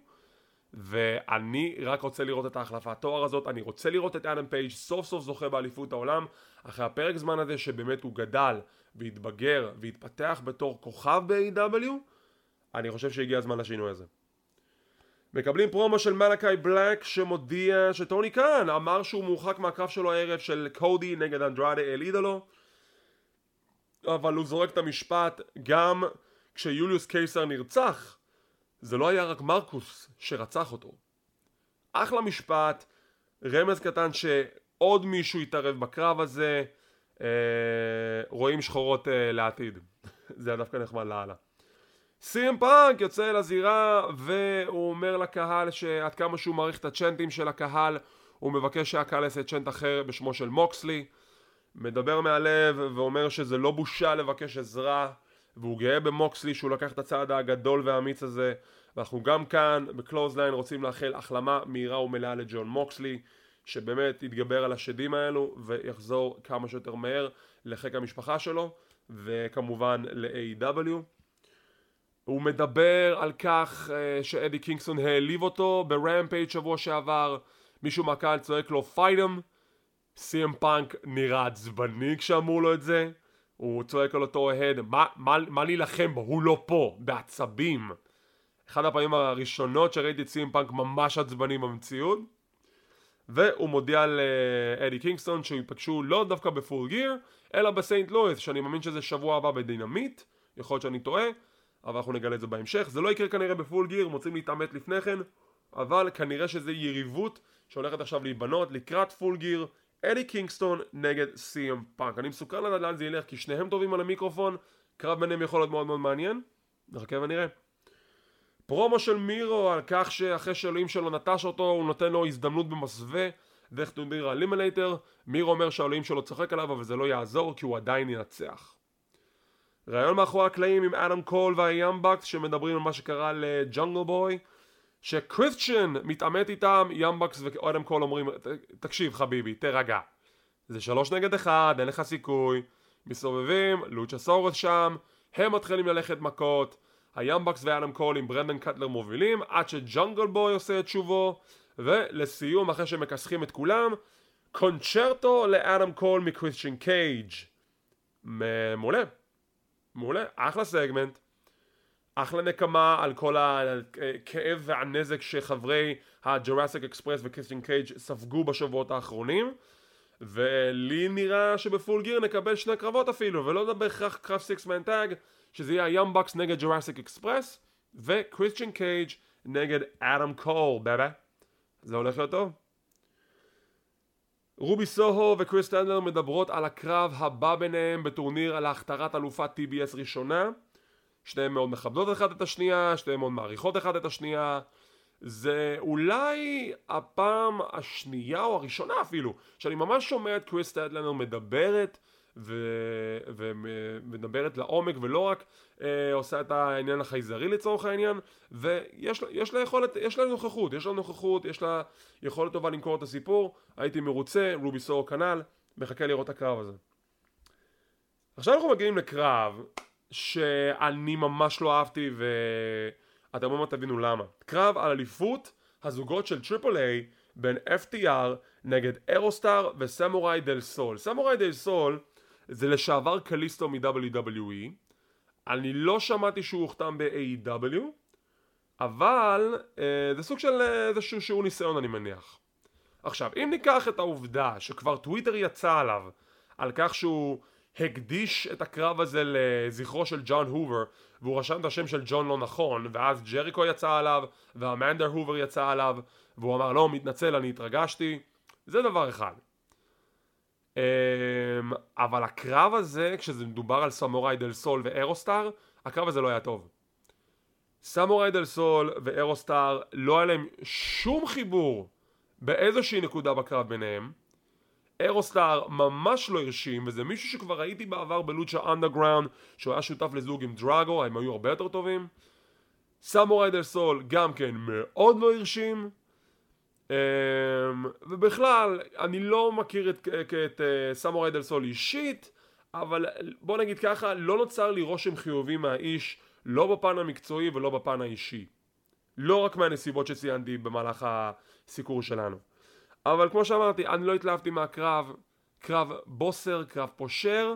ואני 0.74 1.76
רק 1.82 2.00
רוצה 2.00 2.24
לראות 2.24 2.46
את 2.46 2.56
ההחלפת 2.56 2.96
תואר 3.00 3.24
הזאת, 3.24 3.48
אני 3.48 3.60
רוצה 3.60 3.90
לראות 3.90 4.16
את 4.16 4.26
אדם 4.26 4.46
פייג' 4.46 4.70
סוף 4.70 5.06
סוף 5.06 5.24
זוכה 5.24 5.48
באליפות 5.48 5.92
העולם 5.92 6.26
אחרי 6.62 6.84
הפרק 6.84 7.16
זמן 7.16 7.38
הזה 7.38 7.58
שבאמת 7.58 8.02
הוא 8.02 8.14
גדל 8.14 8.60
והתבגר 8.94 9.72
והתפתח 9.80 10.40
בתור 10.44 10.80
כוכב 10.80 11.22
ב-AW 11.26 11.90
אני 12.74 12.90
חושב 12.90 13.10
שהגיע 13.10 13.38
הזמן 13.38 13.58
לשינוי 13.58 13.90
הזה. 13.90 14.04
מקבלים 15.34 15.70
פרומו 15.70 15.98
של 15.98 16.12
מלאקי 16.12 16.56
בלק 16.62 17.04
שמודיע 17.04 17.92
שטוני 17.92 18.30
קאן 18.30 18.70
אמר 18.70 19.02
שהוא 19.02 19.24
מורחק 19.24 19.58
מהקרב 19.58 19.88
שלו 19.88 20.12
הערב 20.12 20.38
של 20.38 20.68
קודי 20.78 21.16
נגד 21.16 21.42
אנדרדה 21.42 21.82
אל 21.82 22.02
אידולו 22.02 22.46
אבל 24.06 24.34
הוא 24.34 24.46
זורק 24.46 24.70
את 24.70 24.78
המשפט 24.78 25.40
גם 25.62 26.04
כשיוליוס 26.54 27.06
קיסר 27.06 27.44
נרצח 27.44 28.18
זה 28.80 28.96
לא 28.96 29.08
היה 29.08 29.24
רק 29.24 29.40
מרקוס 29.40 30.10
שרצח 30.18 30.72
אותו. 30.72 30.92
אחלה 31.92 32.20
משפט 32.20 32.84
רמז 33.44 33.80
קטן 33.80 34.12
שעוד 34.12 35.06
מישהו 35.06 35.40
יתערב 35.40 35.80
בקרב 35.80 36.20
הזה 36.20 36.64
אה, 37.20 37.26
רואים 38.28 38.62
שחורות 38.62 39.08
אה, 39.08 39.32
לעתיד. 39.32 39.78
זה 40.42 40.50
היה 40.50 40.56
דווקא 40.56 40.76
נחמד 40.76 41.06
לאללה. 41.06 41.34
סי.אם 42.20 42.58
פאנק 42.58 43.00
יוצא 43.00 43.32
לזירה 43.32 44.06
והוא 44.16 44.90
אומר 44.90 45.16
לקהל 45.16 45.70
שעד 45.70 46.14
כמה 46.14 46.38
שהוא 46.38 46.54
מעריך 46.54 46.78
את 46.78 46.84
הצ'נטים 46.84 47.30
של 47.30 47.48
הקהל 47.48 47.98
הוא 48.38 48.52
מבקש 48.52 48.90
שהקהל 48.90 49.22
יעשה 49.22 49.42
צ'נט 49.42 49.68
אחר 49.68 50.02
בשמו 50.06 50.34
של 50.34 50.48
מוקסלי 50.48 51.04
מדבר 51.78 52.20
מהלב 52.20 52.76
ואומר 52.96 53.28
שזה 53.28 53.58
לא 53.58 53.70
בושה 53.70 54.14
לבקש 54.14 54.58
עזרה 54.58 55.12
והוא 55.56 55.78
גאה 55.78 56.00
במוקסלי 56.00 56.54
שהוא 56.54 56.70
לקח 56.70 56.92
את 56.92 56.98
הצעד 56.98 57.30
הגדול 57.30 57.82
והאמיץ 57.84 58.22
הזה. 58.22 58.54
ואנחנו 58.96 59.22
גם 59.22 59.46
כאן 59.46 59.86
ב 59.96 60.01
Clothesline 60.01 60.54
רוצים 60.54 60.82
לאחל 60.82 61.14
החלמה 61.14 61.60
מהירה 61.66 62.00
ומלאה 62.00 62.34
לג'ון 62.34 62.68
מוקסלי 62.68 63.18
שבאמת 63.64 64.22
יתגבר 64.22 64.64
על 64.64 64.72
השדים 64.72 65.14
האלו 65.14 65.54
ויחזור 65.66 66.40
כמה 66.44 66.68
שיותר 66.68 66.94
מהר 66.94 67.28
לחיק 67.64 67.94
המשפחה 67.94 68.38
שלו 68.38 68.74
וכמובן 69.10 70.02
ל-AEW 70.10 71.02
הוא 72.24 72.42
מדבר 72.42 73.18
על 73.20 73.32
כך 73.32 73.90
uh, 73.90 74.24
שאדי 74.24 74.58
קינגסטון 74.58 74.98
העליב 74.98 75.42
אותו 75.42 75.84
ב 75.88 75.96
Rampage 75.96 76.50
שבוע 76.50 76.78
שעבר. 76.78 77.38
מישהו 77.82 78.04
מהקהל 78.04 78.38
צועק 78.38 78.70
לו 78.70 78.82
fight 78.82 79.18
him 79.19 79.40
סי.אם 80.18 80.52
פאנק 80.52 80.94
נראה 81.04 81.46
עצבני 81.46 82.16
כשאמרו 82.18 82.60
לו 82.60 82.74
את 82.74 82.82
זה. 82.82 83.10
הוא 83.56 83.84
צועק 83.84 84.14
על 84.14 84.22
אותו 84.22 84.38
אוהד 84.38 84.80
מה, 84.80 85.06
מה, 85.16 85.36
מה 85.48 85.64
להילחם 85.64 86.14
בו? 86.14 86.20
הוא 86.20 86.42
לא 86.42 86.62
פה, 86.66 86.96
בעצבים. 86.98 87.90
אחת 88.70 88.84
הפעמים 88.84 89.14
הראשונות 89.14 89.92
שראיתי 89.92 90.22
את 90.22 90.28
סי.אם 90.28 90.50
פאנק 90.50 90.70
ממש 90.70 91.18
עצבני 91.18 91.58
במציאות. 91.58 92.18
והוא 93.28 93.68
מודיע 93.68 94.06
לאדי 94.06 94.98
קינגסטון 94.98 95.44
שיפגשו 95.44 96.02
לא 96.02 96.24
דווקא 96.24 96.50
ב 96.50 96.58
Full 96.58 96.88
Gear 96.88 97.16
אלא 97.54 97.70
בסיינט 97.70 98.10
לואיס 98.10 98.38
שאני 98.38 98.60
מאמין 98.60 98.82
שזה 98.82 99.02
שבוע 99.02 99.36
הבא 99.36 99.50
ב 99.50 99.57
Dynamite. 99.57 100.22
יכול 100.56 100.74
להיות 100.74 100.82
שאני 100.82 101.00
טועה 101.00 101.24
אבל 101.84 101.96
אנחנו 101.96 102.12
נגלה 102.12 102.34
את 102.34 102.40
זה 102.40 102.46
בהמשך. 102.46 102.88
זה 102.88 103.00
לא 103.00 103.12
יקרה 103.12 103.28
כנראה 103.28 103.54
ב 103.54 103.61
Full 103.61 103.86
Gear 103.86 104.06
הם 104.06 104.12
רוצים 104.12 104.34
להתעמת 104.34 104.74
לפני 104.74 105.00
כן 105.00 105.18
אבל 105.76 106.10
כנראה 106.14 106.48
שזה 106.48 106.72
יריבות 106.72 107.40
שהולכת 107.68 108.00
עכשיו 108.00 108.24
להיבנות 108.24 108.72
לקראת 108.72 109.12
Full 109.12 109.36
Gear 109.36 109.66
אדי 110.06 110.24
קינגסטון 110.24 110.80
נגד 110.92 111.36
סי.אם 111.36 111.82
פאנק. 111.96 112.18
אני 112.18 112.28
מסוקרן 112.28 112.62
לדעת 112.62 112.80
לאן 112.80 112.96
זה 112.96 113.04
ילך 113.04 113.24
כי 113.24 113.36
שניהם 113.36 113.68
טובים 113.68 113.94
על 113.94 114.00
המיקרופון. 114.00 114.56
קרב 114.96 115.20
ביניהם 115.20 115.42
יכול 115.42 115.60
להיות 115.60 115.70
מאוד 115.70 115.86
מאוד 115.86 116.00
מעניין. 116.00 116.42
נחכה 116.88 117.18
ונראה. 117.18 117.46
פרומו 118.66 118.98
של 118.98 119.16
מירו 119.16 119.70
על 119.70 119.80
כך 119.86 120.12
שאחרי 120.12 120.54
שאלוהים 120.54 120.88
שלו 120.88 121.10
נטש 121.10 121.44
אותו 121.44 121.70
הוא 121.70 121.84
נותן 121.84 122.12
לו 122.12 122.26
הזדמנות 122.26 122.68
במסווה 122.68 123.28
דרך 123.72 123.90
טורניר 123.90 124.28
ה 124.28 124.34
eliminator, 124.34 124.96
מירו 125.26 125.44
אומר 125.44 125.70
שהאלוהים 125.70 126.04
שלו 126.04 126.22
צוחק 126.22 126.52
עליו 126.52 126.72
אבל 126.72 126.84
זה 126.84 126.96
לא 126.96 127.08
יעזור 127.08 127.56
כי 127.56 127.64
הוא 127.64 127.76
עדיין 127.76 128.10
ינצח. 128.10 128.74
ראיון 129.88 130.16
מאחורי 130.16 130.46
הקלעים 130.46 130.82
עם 130.82 130.94
אדם 130.94 131.22
קול 131.22 131.54
וה 131.56 131.68
Young 131.68 131.96
Bucks 131.96 132.24
שמדברים 132.24 132.76
על 132.76 132.82
מה 132.82 132.92
שקרה 132.92 133.32
לג'ונגל 133.32 134.02
בוי 134.02 134.38
שקריסטיאן 135.00 135.94
מתעמת 136.04 136.50
איתם, 136.50 136.88
Young 136.92 137.17
Bucks 137.17 137.42
ואדם 137.42 137.82
קול 137.82 138.02
אומרים 138.02 138.28
תקשיב 138.80 139.14
חביבי 139.14 139.54
תירגע. 139.54 139.98
זה 140.68 140.80
שלוש 140.80 141.12
נגד 141.12 141.34
אחד, 141.34 141.74
אין 141.78 141.88
לך 141.88 142.02
סיכוי. 142.02 142.62
מסתובבים, 143.06 143.82
לוצ'סאורוס 143.86 144.54
שם 144.54 144.96
הם 145.34 145.54
מתחילים 145.54 145.86
ללכת 145.86 146.20
מכות. 146.20 146.76
ה 147.14 147.19
Young 147.19 147.42
Bucks 147.42 147.64
ואדם 147.64 147.92
קול 147.92 148.18
עם 148.18 148.28
ברנדן 148.28 148.58
קטלר 148.58 148.88
מובילים 148.88 149.42
עד 149.48 149.68
שג'ונגל 149.68 150.26
בוי 150.26 150.52
עושה 150.54 150.80
את 150.80 150.88
שובו. 150.88 151.40
ולסיום 151.78 152.70
אחרי 152.70 152.86
שמכסחים 152.86 153.42
את 153.42 153.50
כולם 153.50 153.92
conchairto 154.52 155.46
לאדם 155.46 155.92
קול 155.92 156.20
מקריסטיאן 156.20 156.76
קייג' 156.76 157.30
מעולה. 158.24 159.02
מעולה 159.94 160.24
אחלה 160.36 160.64
סגמנט 160.64 161.18
אחלה 162.22 162.42
נקמה 162.42 162.96
על 163.00 163.14
כל 163.14 163.36
הכאב 163.36 164.60
והנזק 164.62 165.22
שחברי 165.22 165.94
ה 166.24 166.31
Jurassic 166.31 166.84
Express 166.84 167.20
וקריסטיאן 167.24 167.60
קייג' 167.60 167.98
ספגו 167.98 168.44
בשבועות 168.44 168.90
האחרונים 168.90 169.54
ולי 170.20 171.08
נראה 171.08 171.58
שב 171.58 171.77
Full 171.77 172.02
Gear 172.02 172.20
נקבל 172.20 172.56
שני 172.56 172.76
קרבות 172.76 173.08
אפילו 173.08 173.46
ולא 173.46 173.72
בהכרח 173.72 174.16
קרב 174.16 174.40
six 174.40 174.66
man 174.66 174.82
tag 174.82 175.14
שזה 175.52 175.74
יהיה 175.74 175.88
Young 175.88 176.12
Bucks 176.12 176.36
נגד 176.36 176.60
Jurassic 176.60 176.98
Express 176.98 177.60
וקריסטיאן 177.94 178.70
קייג' 178.70 179.10
נגד 179.44 179.80
אדם 179.98 180.34
קול 180.34 180.78
bay 180.82 180.95
bay 180.95 181.08
זה 181.82 181.96
הולך 181.96 182.18
להיות 182.18 182.30
טוב. 182.30 182.52
רובי 184.56 184.86
סוהו 184.86 185.36
וקריס 185.38 185.66
סטטלנדר 185.66 186.00
מדברות 186.00 186.50
על 186.50 186.64
הקרב 186.64 187.14
הבא 187.16 187.54
ביניהם 187.54 188.02
בטורניר 188.02 188.56
על 188.56 188.66
הכתרת 188.66 189.14
אלופת 189.14 189.50
TBS 189.58 189.96
ראשונה 189.96 190.50
שתיהן 191.28 191.52
מאוד 191.52 191.68
מכבדות 191.68 192.12
אחת 192.12 192.32
את 192.32 192.42
השנייה, 192.42 192.96
שתיהן 192.96 193.20
מאוד 193.20 193.32
מעריכות 193.32 193.76
אחת 193.76 193.96
את 193.96 194.04
השנייה. 194.04 194.60
זה 195.20 195.76
אולי 195.78 196.72
הפעם 196.88 197.60
השנייה 197.72 198.44
או 198.44 198.56
הראשונה 198.56 198.94
אפילו 199.00 199.34
שאני 199.58 199.74
ממש 199.74 200.08
שומע 200.08 200.36
את 200.36 200.44
קריס 200.44 200.68
סטנדלר 200.68 201.12
מדברת 201.12 201.98
ומדברת 203.26 204.58
לעומק 204.58 204.94
ולא 205.00 205.18
רק 205.18 205.44
אה, 205.82 206.12
עושה 206.14 206.40
את 206.40 206.50
העניין 206.50 207.00
החייזרי 207.00 207.48
לצורך 207.48 207.84
העניין 207.84 208.20
ויש 208.52 209.52
לה 209.52 209.60
יכולת, 209.60 209.96
יש 209.96 210.18
לה 210.18 210.24
נוכחות, 210.24 210.72
יש 210.72 210.86
לה 210.86 210.92
נוכחות, 210.92 211.44
יש 211.44 211.62
לה 211.62 211.82
יכולת 212.22 212.52
טובה 212.52 212.70
למכור 212.70 212.96
את 212.96 213.02
הסיפור. 213.02 213.54
הייתי 213.76 214.00
מרוצה, 214.00 214.52
רובי 214.62 214.78
סור 214.78 215.06
כנ"ל, 215.06 215.42
מחכה 215.78 216.06
לראות 216.06 216.24
את 216.24 216.30
הקרב 216.30 216.58
הזה. 216.58 216.72
עכשיו 218.36 218.54
אנחנו 218.54 218.70
מגיעים 218.70 218.98
לקרב 218.98 219.62
שאני 220.10 221.16
ממש 221.16 221.60
לא 221.60 221.78
אהבתי 221.78 222.10
ואתם 223.32 223.50
עוד 223.50 223.60
מעט 223.60 223.70
תבינו 223.70 223.98
למה. 223.98 224.24
קרב 224.46 224.78
על 224.78 224.90
אליפות 224.90 225.52
הזוגות 225.82 226.26
של 226.26 226.42
Triple 226.42 226.76
A 226.76 227.06
בין 227.36 227.56
FTR 227.56 228.34
נגד 228.64 228.92
אירוסטאר 229.08 229.70
וסמוראי 229.78 230.40
דל 230.40 230.60
סול. 230.60 230.98
סמוראי 230.98 231.36
דל 231.36 231.52
סול 231.52 231.98
זה 232.48 232.68
לשעבר 232.68 233.20
קליסטו 233.20 233.68
מ-WWE 233.68 234.70
אני 235.48 235.72
לא 235.72 236.00
שמעתי 236.00 236.42
שהוא 236.42 236.62
הוחתם 236.62 236.98
ב-AEW 236.98 237.82
אבל 238.80 239.58
אה, 239.78 240.14
זה 240.16 240.22
סוג 240.22 240.38
של 240.38 240.60
אה, 240.60 240.88
איזשהו 240.88 241.20
שיעור 241.20 241.42
ניסיון 241.42 241.76
אני 241.76 241.86
מניח. 241.86 242.38
עכשיו 243.02 243.30
אם 243.36 243.48
ניקח 243.50 243.88
את 243.88 243.98
העובדה 243.98 244.60
שכבר 244.60 244.96
טוויטר 244.96 245.36
יצא 245.36 245.72
עליו 245.72 246.02
על 246.58 246.72
כך 246.74 246.94
שהוא 246.94 247.38
הקדיש 247.80 248.48
את 248.52 248.62
הקרב 248.62 249.00
הזה 249.00 249.22
לזכרו 249.24 250.06
של 250.06 250.20
ג'ון 250.24 250.46
הובר 250.46 250.84
והוא 251.22 251.38
רשם 251.38 251.60
את 251.60 251.64
השם 251.64 251.86
של 251.86 252.02
ג'ון 252.04 252.28
לא 252.28 252.38
נכון 252.38 252.88
ואז 252.92 253.22
ג'ריקו 253.32 253.66
יצא 253.66 253.90
עליו 253.90 254.24
והמנדר 254.56 255.06
הובר 255.06 255.36
יצא 255.36 255.66
עליו 255.66 255.96
והוא 256.38 256.56
אמר 256.56 256.72
לא 256.72 256.88
מתנצל 256.88 257.36
אני 257.36 257.50
התרגשתי 257.50 258.18
זה 258.66 258.82
דבר 258.82 259.08
אחד 259.08 259.32
אמ, 260.78 260.82
אבל 261.98 262.22
הקרב 262.22 262.74
הזה, 262.74 263.14
כשזה 263.18 263.46
מדובר 263.46 263.82
על 263.82 263.90
סמוראי 263.90 264.36
דל 264.36 264.52
סול 264.52 264.82
ואירוסטאר, 264.84 265.50
הקרב 265.84 266.08
הזה 266.08 266.20
לא 266.20 266.28
היה 266.28 266.40
טוב. 266.40 266.68
סמוראי 267.82 268.30
דל 268.30 268.44
סול 268.44 268.94
ואירוסטאר 269.04 269.80
לא 269.92 270.18
היה 270.18 270.26
להם 270.26 270.46
שום 270.62 271.26
חיבור 271.26 271.88
באיזושהי 272.38 273.00
נקודה 273.00 273.34
בקרב 273.34 273.68
ביניהם. 273.68 274.12
אירוסטאר 275.00 275.68
ממש 275.68 276.30
לא 276.30 276.40
הרשים, 276.40 276.86
וזה 276.86 277.04
מישהו 277.04 277.28
שכבר 277.28 277.60
ראיתי 277.60 277.86
בעבר 277.86 278.22
ב 278.22 278.31
Lucha 278.31 278.72
Underground, 278.72 279.28
שהוא 279.56 279.72
היה 279.72 279.82
שותף 279.82 280.14
לזוג 280.14 280.44
עם 280.44 280.54
דראגו, 280.54 281.04
הם 281.04 281.16
היו 281.16 281.32
הרבה 281.32 281.50
יותר 281.50 281.68
טובים. 281.68 282.06
סמוראי 283.02 283.50
דל 283.50 283.62
סול 283.62 284.02
גם 284.08 284.32
כן 284.32 284.54
מאוד 284.54 285.20
לא 285.20 285.34
הרשים. 285.34 285.90
אמ, 286.90 286.96
ובכלל, 288.02 288.80
אני 288.98 289.20
לא 289.20 289.52
מכיר 289.52 289.90
את, 289.90 290.08
את 290.44 290.60
אה, 290.60 290.94
סמוראי 290.94 291.30
דל 291.30 291.42
סול 291.42 291.64
אישית, 291.64 292.30
אבל 292.74 293.06
בוא 293.40 293.58
נגיד 293.58 293.78
ככה, 293.78 294.14
לא 294.14 294.36
נוצר 294.36 294.70
לי 294.70 294.82
רושם 294.82 295.16
חיובי 295.16 295.56
מהאיש, 295.56 296.18
לא 296.46 296.76
בפן 296.76 296.98
המקצועי 296.98 297.48
ולא 297.48 297.70
בפן 297.70 298.00
האישי. 298.00 298.46
לא 299.18 299.36
רק 299.36 299.56
מהנסיבות 299.56 300.06
שציינתי 300.06 300.58
במהלך 300.58 301.06
הסיקור 301.08 302.02
שלנו. 302.02 302.38
אבל 303.06 303.28
כמו 303.28 303.44
שאמרתי, 303.44 303.86
אני 303.86 304.06
לא 304.06 304.14
התלהבתי 304.14 304.50
מהקרב, 304.50 305.12
קרב 305.58 305.92
בוסר, 306.06 306.64
קרב 306.64 306.88
פושר, 306.96 307.54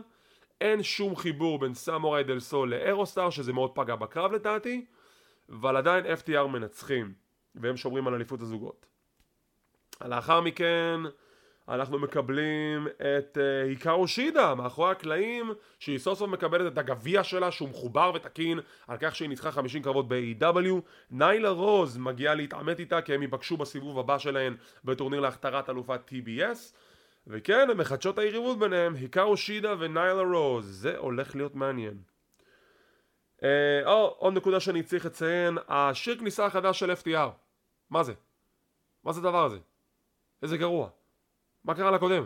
אין 0.61 0.83
שום 0.83 1.17
חיבור 1.17 1.59
בין 1.59 1.75
סמוראי 1.75 2.25
דל 2.25 2.41
סול 2.41 2.71
לאירוסטאר, 2.71 3.31
שזה 3.31 3.53
מאוד 3.53 3.71
פגע 3.75 3.97
בקרב 3.97 4.33
לדעתי, 4.33 4.85
אבל 5.49 5.77
עדיין 5.77 6.05
FTR 6.05 6.47
מנצחים, 6.47 7.13
והם 7.55 7.77
שומרים 7.77 8.09
על 8.09 8.15
אליפות 8.15 8.41
הזוגות. 8.41 8.87
לאחר 10.05 10.41
מכן 10.41 11.01
אנחנו 11.69 11.99
מקבלים 11.99 12.89
את 13.19 13.39
uh, 13.87 14.07
שידה 14.07 14.55
מאחורי 14.55 14.91
הקלעים 14.91 15.53
שהיא 15.79 15.99
סוף 15.99 16.19
סוף 16.19 16.31
מקבלת 16.31 16.73
את 16.73 16.79
הגביע 16.79 17.25
שלה 17.25 17.51
שהוא 17.51 17.69
מחובר 17.69 18.13
ותקין 18.15 18.61
על 18.87 18.97
כך 19.01 19.17
שהיא 19.17 19.29
ניצחה 19.29 19.53
50 19.53 19.83
קרבות 19.83 20.09
ב-AW 20.09 20.81
ניילה 21.11 21.49
רוז 21.49 21.99
מגיעה 21.99 22.35
להתעמת 22.35 22.81
איתה 22.81 23.03
כי 23.03 23.15
הם 23.15 23.23
ייפגשו 23.23 23.57
בסיבוב 23.57 23.99
הבא 23.99 24.19
שלהן 24.19 24.57
בטורניר 24.85 25.21
להכתרת 25.21 25.71
אלופת 25.71 26.01
TBS 26.11 26.75
וכן 27.27 27.71
הם 27.71 27.79
מחדשות 27.79 28.19
היריבות 28.19 28.59
ביניהם 28.59 28.95
היקרו 28.95 29.37
שידה 29.37 29.75
וניילה 29.79 30.23
רוז 30.23 30.67
זה 30.67 30.99
הולך 30.99 31.37
להיות 31.37 31.55
מעניין 31.55 31.99
או, 33.85 34.15
עוד 34.19 34.35
נקודה 34.35 34.61
שאני 34.61 34.83
צריך 34.83 35.07
לציין 35.07 35.59
השיר 35.69 36.19
כניסה 36.19 36.47
החדש 36.47 36.79
של 36.79 36.93
FTR 36.93 37.31
מה 37.91 38.03
זה? 38.03 38.13
מה 39.05 39.13
זה 39.13 39.21
הדבר 39.21 39.45
הזה? 39.45 39.59
איזה 40.43 40.57
גרוע. 40.57 40.89
מה 41.65 41.75
קרה 41.75 41.91
לקודם? 41.91 42.25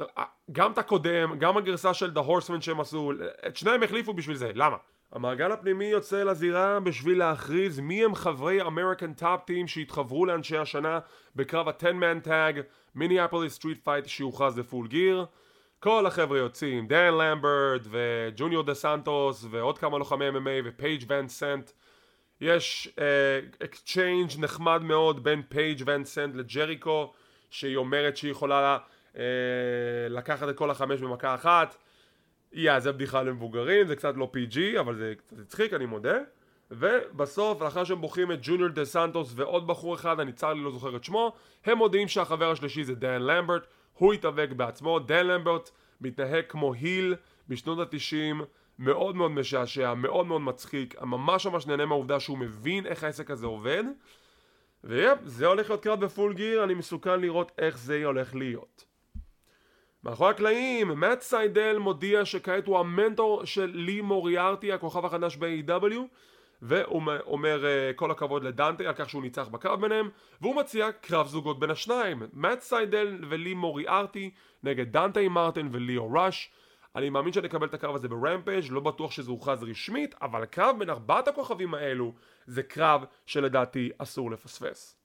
אה, 0.00 0.24
גם 0.52 0.72
את 0.72 0.78
הקודם, 0.78 1.38
גם 1.38 1.56
הגרסה 1.56 1.94
של 1.94 2.10
The 2.14 2.28
Horseman 2.28 2.60
שהם 2.60 2.80
עשו, 2.80 3.12
את 3.46 3.56
שניהם 3.56 3.82
החליפו 3.82 4.14
בשביל 4.14 4.36
זה, 4.36 4.50
למה? 4.54 4.76
המעגל 5.12 5.52
הפנימי 5.52 5.84
יוצא 5.84 6.22
לזירה 6.22 6.80
בשביל 6.80 7.18
להכריז 7.18 7.80
מי 7.80 8.04
הם 8.04 8.14
חברי 8.14 8.62
American 8.62 9.12
Top 9.12 9.44
Team 9.44 9.68
שהתחברו 9.68 10.26
לאנשי 10.26 10.56
השנה 10.56 10.98
בקרב 11.36 11.68
ה-10 11.68 11.82
man 11.82 12.26
tag 12.26 12.60
Minneapolis 12.94 13.54
street 13.54 13.84
fight 13.84 14.06
שיוכרז 14.06 14.58
ל 14.58 14.64
Full 14.64 14.86
Gear 14.88 15.26
כל 15.80 16.06
החבר'ה 16.06 16.38
יוצאים, 16.38 16.86
דן 16.86 17.14
למברט 17.14 17.82
וג'וניור 17.90 18.62
דה 18.62 18.74
סנטוס 18.74 19.46
ועוד 19.50 19.78
כמה 19.78 19.98
לוחמי 19.98 20.28
MMA 20.28 20.64
ופייג' 20.64 21.04
ון 21.08 21.28
סנט 21.28 21.70
יש 22.40 22.88
exchange 23.64 24.30
אה, 24.30 24.40
נחמד 24.40 24.82
מאוד 24.82 25.24
בין 25.24 25.42
פייג' 25.48 25.82
ון 25.86 26.04
סנט 26.04 26.34
לג'ריקו 26.34 27.12
שהיא 27.54 27.76
אומרת 27.76 28.16
שהיא 28.16 28.30
יכולה 28.30 28.78
אה, 29.16 29.22
לקחת 30.08 30.48
את 30.48 30.56
כל 30.56 30.70
החמש 30.70 31.00
במכה 31.00 31.34
אחת. 31.34 31.76
יא, 32.52 32.78
זה 32.78 32.92
בדיחה 32.92 33.22
למבוגרים, 33.22 33.86
זה 33.86 33.96
קצת 33.96 34.16
לא 34.16 34.30
PG, 34.34 34.80
אבל 34.80 34.96
זה 34.96 35.14
קצת 35.18 35.38
הצחיק, 35.38 35.72
אני 35.72 35.86
מודה. 35.86 36.18
ובסוף, 36.70 37.62
לאחר 37.62 37.84
שהם 37.84 38.00
בוחרים 38.00 38.32
את 38.32 38.38
ג'וניור 38.42 38.68
דה 38.68 38.84
סנטוס 38.84 39.32
ועוד 39.36 39.66
בחור 39.66 39.94
אחד, 39.94 40.20
אני 40.20 40.32
צר 40.32 40.52
לי 40.52 40.60
לא 40.60 40.70
זוכר 40.70 40.96
את 40.96 41.04
שמו 41.04 41.32
הם 41.64 41.78
מודיעים 41.78 42.08
שהחבר 42.08 42.50
השלישי 42.50 42.84
זה 42.84 42.94
דן 42.94 43.22
למברט. 43.22 43.66
הוא 43.94 44.12
התאבק 44.12 44.48
בעצמו, 44.56 44.98
דן 44.98 45.26
למברט 45.26 45.70
מתנהג 46.00 46.44
כמו 46.48 46.74
היל 46.74 47.14
בשנות 47.48 47.78
התשעים 47.78 48.42
מאוד 48.78 49.16
מאוד 49.16 49.30
משעשע, 49.30 49.94
מאוד 49.94 50.26
מאוד 50.26 50.40
מצחיק, 50.40 51.02
ממש 51.02 51.46
ממש 51.46 51.66
נהנה 51.66 51.86
מהעובדה 51.86 52.20
שהוא 52.20 52.38
מבין 52.38 52.86
איך 52.86 53.04
העסק 53.04 53.30
הזה 53.30 53.46
עובד 53.46 53.84
ויפ, 54.86 55.18
זה 55.24 55.46
הולך 55.46 55.70
להיות 55.70 55.82
קרב 55.82 56.04
ב 56.04 56.10
Full 56.10 56.34
Gear, 56.34 56.64
אני 56.64 56.74
מסוקרן 56.74 57.20
לראות 57.20 57.52
איך 57.58 57.78
זה 57.78 58.04
הולך 58.04 58.34
להיות. 58.34 58.84
מאחורי 60.04 60.30
הקלעים, 60.30 60.88
מאט 60.88 61.20
סיידל 61.20 61.78
מודיע 61.78 62.24
שכעת 62.24 62.66
הוא 62.66 62.78
המנטור 62.78 63.44
של 63.44 63.70
לי 63.74 64.00
מוריארטי, 64.00 64.72
הכוכב 64.72 65.04
החדש 65.04 65.36
ב-AEW, 65.36 65.98
והוא 66.62 67.02
אומר 67.26 67.64
אה, 67.64 67.94
כל 67.96 68.10
הכבוד 68.10 68.44
לדנטה 68.44 68.84
על 68.84 68.92
כך 68.96 69.10
שהוא 69.10 69.22
ניצח 69.22 69.48
בקרב 69.48 69.80
ביניהם 69.80 70.08
והוא 70.40 70.56
מציע 70.56 70.92
קרב 70.92 71.26
זוגות 71.26 71.60
בין 71.60 71.70
השניים 71.70 72.22
מאט 72.32 72.60
סיידל 72.60 73.18
ולי 73.28 73.54
מוריארטי 73.54 74.30
נגד 74.62 74.92
דנטה 74.92 75.28
מרטין 75.28 75.68
וליאו 75.72 76.12
ראש 76.12 76.50
אני 76.96 77.10
מאמין 77.10 77.32
שנקבל 77.32 77.66
את 77.66 77.74
הקרב 77.74 77.94
הזה 77.94 78.08
ב 78.08 78.15
Rampage 78.15 78.64
לא 78.70 78.80
בטוח 78.80 79.10
שזה 79.10 79.30
הוכרז 79.30 79.62
רשמית 79.62 80.14
אבל 80.22 80.42
הקרב 80.42 80.78
בין 80.78 80.90
ארבעת 80.90 81.28
הכוכבים 81.28 81.74
האלו 81.74 82.12
זה 82.46 82.62
קרב 82.62 83.04
שלדעתי 83.26 83.90
אסור 83.98 84.30
לפספס. 84.30 84.96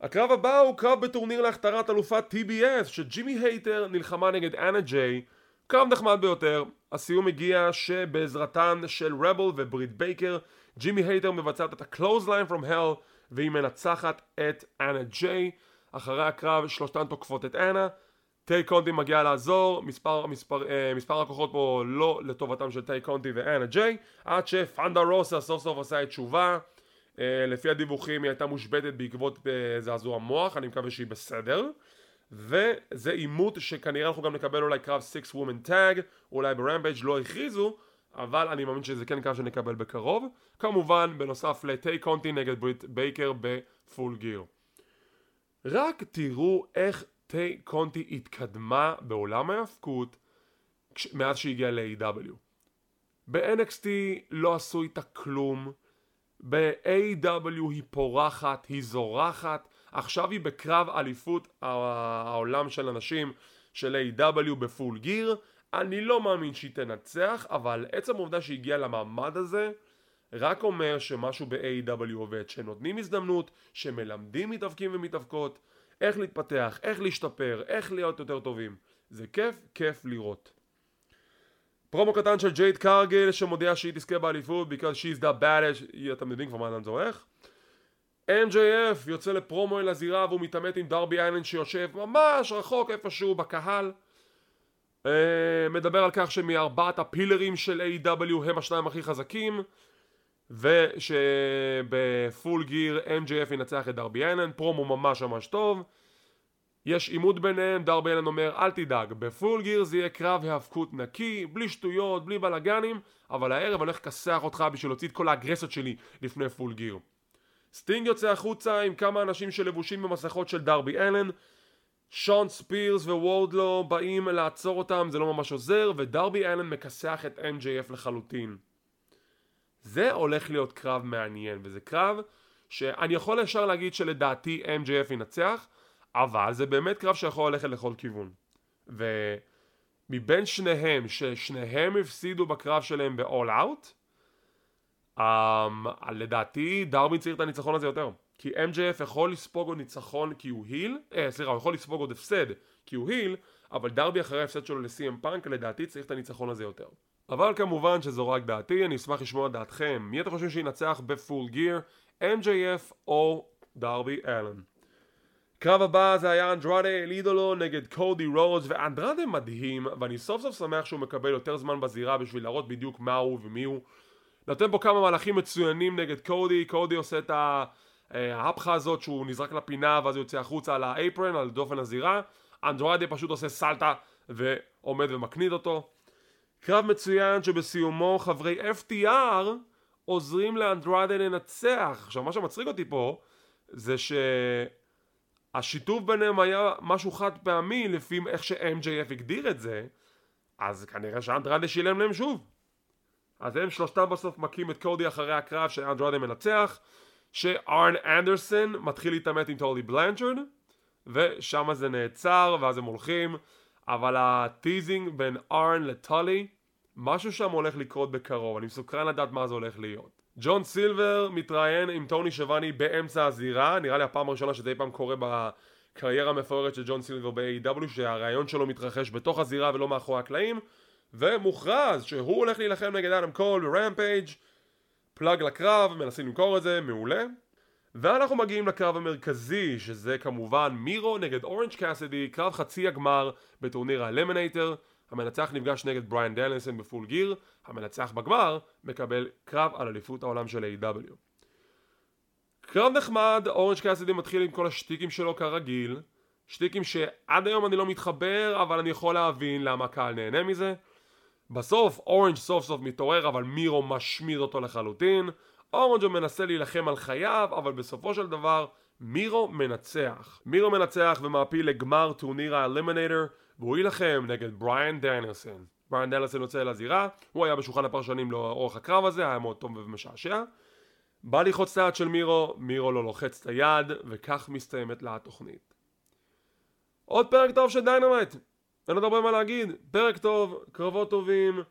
הקרב 0.00 0.32
הבא 0.32 0.58
הוא 0.58 0.76
קרב 0.76 1.00
בטורניר 1.00 1.40
להכתרת 1.40 1.90
אלופת 1.90 2.34
TBS 2.34 2.84
שג'יימי 2.84 3.38
הייטר 3.38 3.88
נלחמה 3.88 4.30
נגד 4.30 4.54
אנה 4.54 4.80
ג'יי. 4.80 5.22
קרב 5.66 5.88
נחמד 5.88 6.18
ביותר 6.20 6.64
הסיום 6.92 7.26
הגיע 7.26 7.68
שבעזרתן 7.72 8.80
של 8.86 9.14
רבל 9.14 9.40
וברית 9.40 9.92
בייקר 9.96 10.38
ג'יימי 10.78 11.02
הייטר 11.02 11.30
מבצעת 11.30 11.72
את 11.72 11.80
ה- 11.80 12.26
clothesline 12.26 12.50
from 12.50 12.64
hell 12.64 13.00
והיא 13.30 13.50
מנצחת 13.50 14.22
את 14.34 14.64
אנה 14.80 15.02
ג'יי. 15.02 15.50
אחרי 15.92 16.26
הקרב 16.26 16.68
שלושתן 16.68 17.06
תוקפות 17.06 17.44
את 17.44 17.56
אנה 17.56 17.88
טיי 18.44 18.64
קונטי 18.64 18.92
מגיע 18.92 19.22
לעזור 19.22 19.82
מספר, 19.82 20.26
מספר, 20.26 20.68
אה, 20.68 20.94
מספר 20.94 21.20
הכוחות 21.20 21.52
פה 21.52 21.82
לא 21.86 22.20
לטובתם 22.24 22.70
של 22.70 22.82
טיי 22.82 23.00
קונטי 23.00 23.32
ואנה 23.32 23.66
ג'יי 23.66 23.96
עד 24.24 24.46
שת'אנדר 24.46 25.00
רוסה 25.00 25.40
סוף 25.40 25.62
סוף 25.62 25.78
עשתה 25.78 26.02
את 26.02 26.08
שובה. 26.08 26.58
אה, 27.18 27.46
לפי 27.46 27.70
הדיווחים 27.70 28.22
היא 28.22 28.30
הייתה 28.30 28.46
מושבתת 28.46 28.94
בעקבות 28.94 29.38
אה, 29.46 29.80
זעזוע 29.80 30.18
מוח 30.18 30.56
אני 30.56 30.66
מקווה 30.66 30.90
שהיא 30.90 31.06
בסדר. 31.06 31.70
וזה 32.32 33.12
עימות 33.12 33.56
שכנראה 33.60 34.08
אנחנו 34.08 34.22
גם 34.22 34.34
נקבל 34.34 34.62
אולי 34.62 34.78
קרב 34.78 35.00
6 35.00 35.32
woman 35.32 35.68
tag 35.68 36.00
אולי 36.32 36.54
ב 36.54 36.59
Rampage 36.59 36.96
לא 37.02 37.20
הכריזו 37.20 37.76
אבל 38.14 38.48
אני 38.48 38.64
מאמין 38.64 38.82
שזה 38.82 39.04
כן 39.04 39.20
קרב 39.20 39.34
שנקבל 39.34 39.74
בקרוב. 39.74 40.24
כמובן 40.58 41.14
בנוסף 41.18 41.64
לטיי 41.64 41.98
קונטי 41.98 42.32
נגד 42.32 42.60
ברית 42.60 42.84
בייקר 42.84 43.32
ב 43.40 43.55
Full 43.55 44.16
Gear 44.16 44.44
רק 45.64 46.02
תראו 46.10 46.66
איך 46.74 47.04
טיי 47.34 47.56
קונטי 47.64 48.06
התקדמה 48.10 48.94
בעולם 49.00 49.50
ההאבקות 49.50 50.16
מאז 51.12 51.36
שהגיעה 51.36 51.70
ל-AW 51.70 52.32
ב-NXT 53.26 53.86
לא 54.30 54.54
עשו 54.54 54.82
איתה 54.82 55.02
כלום 55.02 55.72
ב-AW 56.40 57.70
היא 57.70 57.82
פורחת, 57.90 58.66
היא 58.66 58.82
זורחת 58.82 59.68
עכשיו 59.92 60.30
היא 60.30 60.40
בקרב 60.40 60.88
אליפות 60.88 61.48
העולם 61.62 62.70
של 62.70 62.88
אנשים 62.88 63.32
של 63.72 64.12
A.W. 64.18 64.54
בפול 64.54 64.98
גיר 64.98 65.36
אני 65.74 66.00
לא 66.00 66.22
מאמין 66.22 66.54
שהיא 66.54 66.74
תנצח 66.74 67.46
אבל 67.50 67.86
עצם 67.92 68.16
העובדה 68.16 68.40
שהיא 68.40 68.58
הגיעה 68.58 68.78
למעמד 68.78 69.36
הזה 69.36 69.72
רק 70.32 70.62
אומר 70.62 70.98
שמשהו 70.98 71.46
ב-A.W. 71.46 72.14
עובד 72.14 72.48
שנותנים 72.48 72.98
הזדמנות, 72.98 73.50
שמלמדים 73.72 74.50
מתאבקים 74.50 74.94
ומתאבקות 74.94 75.58
איך 76.00 76.18
להתפתח, 76.18 76.80
איך 76.82 77.00
להשתפר, 77.00 77.62
איך 77.68 77.92
להיות 77.92 78.18
יותר 78.18 78.40
טובים. 78.40 78.76
זה 79.10 79.26
כיף, 79.26 79.54
כיף 79.74 80.04
לראות. 80.04 80.52
פרומו 81.90 82.12
קטן 82.12 82.38
של 82.38 82.50
ג'ייד 82.50 82.76
קרגיל 82.76 83.32
שמודיע 83.32 83.76
שהיא 83.76 83.92
תזכה 83.92 84.18
באליפות 84.18 84.68
because 84.68 84.94
she's 84.94 85.20
the 85.20 85.42
baddest 85.42 86.12
אתם 86.12 86.30
יודעים 86.30 86.48
כבר 86.48 86.58
מה 86.58 86.70
לאן 86.70 86.82
זה 86.82 86.90
הולך 86.90 87.24
MJF 88.30 89.10
יוצא 89.10 89.32
לפרומו 89.32 89.80
אל 89.80 89.88
הזירה 89.88 90.26
והוא 90.26 90.40
מתעמת 90.40 90.76
עם 90.76 90.86
דרבי 90.86 91.20
איילנד 91.20 91.44
שיושב 91.44 91.90
ממש 91.94 92.52
רחוק 92.52 92.90
איפשהו 92.90 93.34
בקהל. 93.34 93.92
uh, 95.02 95.08
מדבר 95.70 96.04
על 96.04 96.10
כך 96.12 96.30
שמארבעת 96.30 96.98
הפילרים 96.98 97.56
של 97.56 97.82
A.W. 98.04 98.50
הם 98.50 98.58
השניים 98.58 98.86
הכי 98.86 99.02
חזקים 99.02 99.62
ושבפול 100.50 101.04
גיר 102.64 103.00
MJF 103.06 103.54
ינצח 103.54 103.88
את 103.88 103.94
דרבי 103.94 104.24
איילנד 104.24 104.52
פרומו 104.52 104.96
ממש 104.96 105.22
ממש 105.22 105.46
טוב. 105.46 105.82
יש 106.86 107.08
עימות 107.08 107.40
ביניהם, 107.40 107.84
דרבי 107.84 108.10
אלן 108.10 108.26
אומר 108.26 108.52
אל 108.56 108.70
תדאג, 108.70 109.12
ב 109.12 109.22
Full 109.22 109.62
Gear 109.62 109.84
זה 109.84 109.96
יהיה 109.96 110.08
קרב 110.08 110.44
היאבקות 110.44 110.94
נקי, 110.94 111.46
בלי 111.46 111.68
שטויות, 111.68 112.24
בלי 112.24 112.38
בלאגנים 112.38 113.00
אבל 113.30 113.52
הערב 113.52 113.72
אני 113.72 113.78
הולך 113.80 113.96
לכסח 113.96 114.40
אותך 114.42 114.64
בשביל 114.72 114.90
להוציא 114.90 115.08
את 115.08 115.12
כל 115.12 115.28
האגרסיות 115.28 115.72
שלי 115.72 115.96
לפני 116.22 116.48
Full 116.48 116.74
Gear. 116.74 116.98
סטינג 117.72 118.06
יוצא 118.06 118.30
החוצה 118.30 118.80
עם 118.80 118.94
כמה 118.94 119.22
אנשים 119.22 119.50
שלבושים 119.50 120.02
במסכות 120.02 120.48
של 120.48 120.60
דרבי 120.60 120.98
אלן 120.98 121.28
שון 122.10 122.48
ספירס 122.48 123.06
ווורדלו 123.06 123.84
באים 123.88 124.28
לעצור 124.28 124.78
אותם, 124.78 125.08
זה 125.10 125.18
לא 125.18 125.34
ממש 125.34 125.52
עוזר 125.52 125.92
ודרבי 125.96 126.46
אלן 126.46 126.66
מכסח 126.66 127.24
את 127.26 127.38
MJF 127.38 127.92
לחלוטין 127.92 128.56
זה 129.84 130.12
הולך 130.12 130.50
להיות 130.50 130.72
קרב 130.72 131.04
מעניין 131.04 131.58
וזה 131.62 131.80
קרב 131.80 132.16
שאני 132.68 133.14
יכול 133.14 133.38
ישר 133.38 133.66
להגיד 133.66 133.94
שלדעתי 133.94 134.62
MJF 134.64 135.12
ינצח 135.12 135.68
אבל 136.14 136.52
זה 136.52 136.66
באמת 136.66 136.98
קרב 136.98 137.14
שיכול 137.14 137.52
ללכת 137.52 137.68
לכל 137.68 137.92
כיוון. 137.98 138.30
ומבין 138.86 140.46
שניהם 140.46 141.08
ששניהם 141.08 141.96
הפסידו 141.96 142.46
בקרב 142.46 142.82
שלהם 142.82 143.16
ב-all 143.16 143.48
out 143.48 143.92
um, 145.18 146.10
לדעתי 146.12 146.84
דרבי 146.84 147.18
צריך 147.18 147.34
את 147.36 147.40
הניצחון 147.40 147.74
הזה 147.74 147.86
יותר. 147.86 148.10
כי 148.38 148.50
MJF 148.50 149.02
יכול 149.02 149.32
לספוג 149.32 149.68
עוד 149.68 149.78
ניצחון 149.78 150.34
כי 150.34 150.48
הוא 150.48 150.66
היל 150.66 150.98
אה 151.14 151.30
סליחה 151.30 151.50
הוא 151.50 151.58
יכול 151.58 151.74
לספוג 151.74 152.00
עוד 152.00 152.12
הפסד 152.12 152.46
כי 152.86 152.96
הוא 152.96 153.10
היל 153.10 153.36
אבל 153.72 153.90
דרבי 153.90 154.20
אחרי 154.20 154.40
ההפסד 154.40 154.66
שלו 154.66 154.80
ל-CM 154.80 155.20
פאנק 155.20 155.46
לדעתי 155.46 155.86
צריך 155.86 156.06
את 156.06 156.10
הניצחון 156.10 156.50
הזה 156.50 156.64
יותר 156.64 156.88
אבל 157.30 157.52
כמובן 157.56 158.02
שזו 158.02 158.28
רק 158.28 158.42
דעתי 158.42 158.84
אני 158.84 158.96
אשמח 158.96 159.22
לשמוע 159.22 159.48
דעתכם. 159.48 160.08
מי 160.10 160.20
אתם 160.20 160.30
חושבים 160.30 160.50
שינצח 160.50 161.00
בפול 161.06 161.48
גיר 161.48 161.80
MJF 162.22 162.92
או 163.08 163.46
דרבי 163.76 164.16
אלן 164.28 164.60
קרב 165.64 165.82
הבא 165.82 166.16
זה 166.16 166.30
היה 166.30 166.52
אנדרדה 166.52 166.88
אלידולו 166.88 167.54
נגד 167.54 167.86
קודי 167.86 168.26
רודס 168.26 168.66
ואנדרדה 168.68 169.26
מדהים 169.26 169.86
ואני 170.00 170.18
סוף 170.18 170.42
סוף 170.42 170.58
שמח 170.58 170.84
שהוא 170.84 171.00
מקבל 171.00 171.30
יותר 171.30 171.56
זמן 171.56 171.80
בזירה 171.80 172.18
בשביל 172.18 172.42
להראות 172.42 172.68
בדיוק 172.68 173.00
מה 173.00 173.16
הוא 173.16 173.38
ומי 173.42 173.64
הוא. 173.64 173.80
נותן 174.48 174.70
פה 174.70 174.78
כמה 174.78 175.00
מהלכים 175.00 175.34
מצוינים 175.34 176.00
נגד 176.00 176.20
קודי, 176.20 176.64
קודי 176.64 176.94
עושה 176.94 177.18
את 177.18 177.30
ההפכה 178.10 178.74
הזאת 178.74 179.02
שהוא 179.02 179.26
נזרק 179.26 179.52
לפינה 179.52 180.00
ואז 180.04 180.16
יוצא 180.16 180.38
החוצה 180.38 180.74
על 180.74 180.84
האפרן, 180.84 181.36
על 181.36 181.50
דופן 181.50 181.78
הזירה. 181.78 182.20
אנדרדה 182.64 183.06
פשוט 183.06 183.30
עושה 183.30 183.48
סלטה 183.48 183.94
ועומד 184.28 185.10
ומקניד 185.10 185.52
אותו 185.52 185.88
קרב 186.66 186.86
מצוין 186.86 187.42
שבסיומו 187.42 188.18
חברי 188.18 188.58
FTR 188.60 189.46
עוזרים 190.04 190.56
לאנדרדה 190.56 191.16
לנצח. 191.16 192.02
עכשיו 192.06 192.22
מה 192.22 192.32
שמצחיק 192.32 192.66
אותי 192.66 192.84
פה 192.84 193.20
זה 193.68 193.94
שהשיתוף 195.54 196.02
ביניהם 196.02 196.40
היה 196.40 196.72
משהו 196.82 197.10
חד 197.10 197.38
פעמי 197.38 197.88
לפי 197.88 198.20
איך 198.28 198.44
ש-MJF 198.44 199.12
הגדיר 199.12 199.50
את 199.50 199.60
זה 199.60 199.86
אז 200.58 200.84
כנראה 200.84 201.22
שאנדרדה 201.22 201.68
שילם 201.68 201.98
להם 201.98 202.12
שוב. 202.12 202.46
אז 203.40 203.56
הם 203.56 203.70
שלושתם 203.70 204.10
בסוף 204.10 204.38
מכים 204.38 204.70
את 204.70 204.82
קודי 204.82 205.08
אחרי 205.08 205.32
הקרב 205.32 205.70
שאנדרדה 205.70 206.18
מנצח 206.18 206.80
שארן 207.32 207.94
אנדרסון 208.04 208.72
מתחיל 208.72 209.12
להתעמת 209.12 209.48
עם 209.48 209.56
טולי 209.56 209.82
בלנצ'רד 209.82 210.36
ושם 211.06 211.68
זה 211.72 211.88
נעצר 211.88 212.56
ואז 212.60 212.78
הם 212.78 212.84
הולכים. 212.84 213.36
אבל 213.88 214.14
הטיזינג 214.18 215.08
בין 215.16 215.36
ארן 215.52 215.82
לטולי 215.82 216.46
משהו 216.96 217.32
שם 217.32 217.50
הולך 217.50 217.76
לקרות 217.76 218.10
בקרוב 218.10 218.56
אני 218.56 218.66
מסוקרן 218.66 219.06
לדעת 219.06 219.32
מה 219.32 219.46
זה 219.46 219.54
הולך 219.54 219.78
להיות. 219.78 220.22
ג'ון 220.36 220.64
סילבר 220.64 221.28
מתראיין 221.32 221.90
עם 221.90 222.06
טוני 222.06 222.30
שיאבוני 222.30 222.72
באמצע 222.72 223.26
הזירה 223.26 223.78
נראה 223.78 223.98
לי 223.98 224.04
הפעם 224.04 224.28
הראשונה 224.28 224.54
שזה 224.54 224.70
אי 224.70 224.74
פעם 224.74 224.90
קורה 224.90 225.16
בקריירה 225.18 226.30
המפוארת 226.30 226.74
של 226.74 226.82
ג'ון 226.86 227.02
סילבר 227.02 227.30
ב-AEW 227.30 227.88
שהריאיון 227.88 228.48
שלו 228.48 228.66
מתרחש 228.66 229.10
בתוך 229.10 229.38
הזירה 229.38 229.70
ולא 229.74 229.88
מאחורי 229.88 230.18
הקלעים 230.20 230.60
ומוכרז 231.14 232.04
שהוא 232.04 232.36
הולך 232.36 232.58
להילחם 232.58 232.96
נגד 232.96 233.12
אדם 233.12 233.32
קול 233.32 233.66
ב 233.66 233.74
Rampage 233.74 234.28
plug 235.14 235.42
לקרב, 235.42 235.92
מנסים 235.94 236.26
למכור 236.26 236.56
את 236.56 236.62
זה, 236.62 236.80
מעולה. 236.80 237.24
ואנחנו 237.94 238.36
מגיעים 238.36 238.68
לקרב 238.68 238.96
המרכזי 238.96 239.78
שזה 239.78 240.18
כמובן 240.18 240.76
מירו 240.78 241.18
נגד 241.18 241.44
אורנג' 241.44 241.74
קאסידי 241.74 242.28
קרב 242.28 242.52
חצי 242.52 242.88
הגמר 242.88 243.30
בטורניר 243.60 244.04
ה 244.04 244.10
eliminator 244.10 244.74
המנצח 245.14 245.50
נפגש 245.52 245.84
נגד 245.84 246.10
בריאן 246.10 246.34
דניאלסון 246.34 246.78
ב 246.78 246.84
Full 246.84 247.06
Gear 247.06 247.34
המנצח 247.66 248.12
בגמר 248.12 248.58
מקבל 248.84 249.28
קרב 249.44 249.72
על 249.74 249.88
אליפות 249.88 250.22
העולם 250.22 250.48
של 250.48 250.64
AEW. 250.64 251.12
קרב 252.60 252.92
נחמד, 252.96 253.44
אורנג' 253.48 253.80
קאסידי 253.80 254.12
מתחיל 254.12 254.42
עם 254.42 254.50
כל 254.50 254.66
השטיקים 254.66 255.10
שלו 255.10 255.36
כרגיל 255.36 256.00
שטיקים 256.46 256.84
שעד 256.84 257.46
היום 257.46 257.66
אני 257.66 257.76
לא 257.76 257.86
מתחבר 257.86 258.62
אבל 258.62 258.78
אני 258.78 258.90
יכול 258.90 259.14
להבין 259.14 259.64
למה 259.64 259.84
הקהל 259.84 260.14
נהנה 260.14 260.42
מזה. 260.42 260.74
בסוף 261.50 261.98
אורנג' 261.98 262.36
סוף 262.36 262.64
סוף 262.64 262.80
מתעורר 262.80 263.28
אבל 263.28 263.42
מירו 263.42 263.82
משמיד 263.82 264.38
אותו 264.38 264.60
לחלוטין. 264.60 265.30
אורנג' 265.72 266.06
מנסה 266.06 266.46
להילחם 266.46 266.88
על 266.88 266.96
חייו 266.96 267.48
אבל 267.56 267.72
בסופו 267.72 268.14
של 268.14 268.26
דבר 268.26 268.66
מירו 269.00 269.48
מנצח. 269.48 270.40
מירו 270.46 270.70
מנצח 270.70 271.20
ומעפיל 271.22 271.68
לגמר 271.68 272.12
טורניר 272.12 272.56
ה 272.56 272.62
Eliminator 272.62 273.26
והוא 273.58 273.76
יילחם 273.76 274.24
נגד 274.28 274.58
בריאן 274.58 275.00
דניאלסון. 275.00 275.64
בריאן 275.90 276.10
דניאלסון 276.10 276.40
יוצא 276.40 276.60
אל 276.60 276.68
הזירה, 276.68 277.08
הוא 277.32 277.44
היה 277.44 277.56
בשולחן 277.56 277.84
הפרשנים 277.84 278.32
לאורך 278.32 278.76
הקרב 278.76 279.04
הזה, 279.04 279.26
היה 279.26 279.38
מאוד 279.38 279.56
טוב 279.56 279.76
ומשעשע. 279.76 280.42
בא 281.22 281.42
ללחוץ 281.42 281.78
את 281.78 281.84
היד 281.84 281.94
של 281.94 282.08
מירו, 282.08 282.54
מירו 282.58 282.92
לא 282.92 283.04
לוחץ 283.04 283.40
את 283.40 283.46
היד, 283.46 283.86
וכך 284.10 284.48
מסתיימת 284.48 285.02
לה 285.02 285.16
התוכנית. 285.16 285.74
עוד 287.04 287.30
פרק 287.30 287.54
טוב 287.54 287.70
של 287.70 287.80
Dynamite, 287.80 288.34
אין 288.88 288.96
עוד 288.96 289.04
הרבה 289.04 289.20
מה 289.20 289.30
להגיד, 289.30 289.72
פרק 289.90 290.18
טוב, 290.18 290.64
קרבות 290.72 291.10
טובים, 291.10 291.62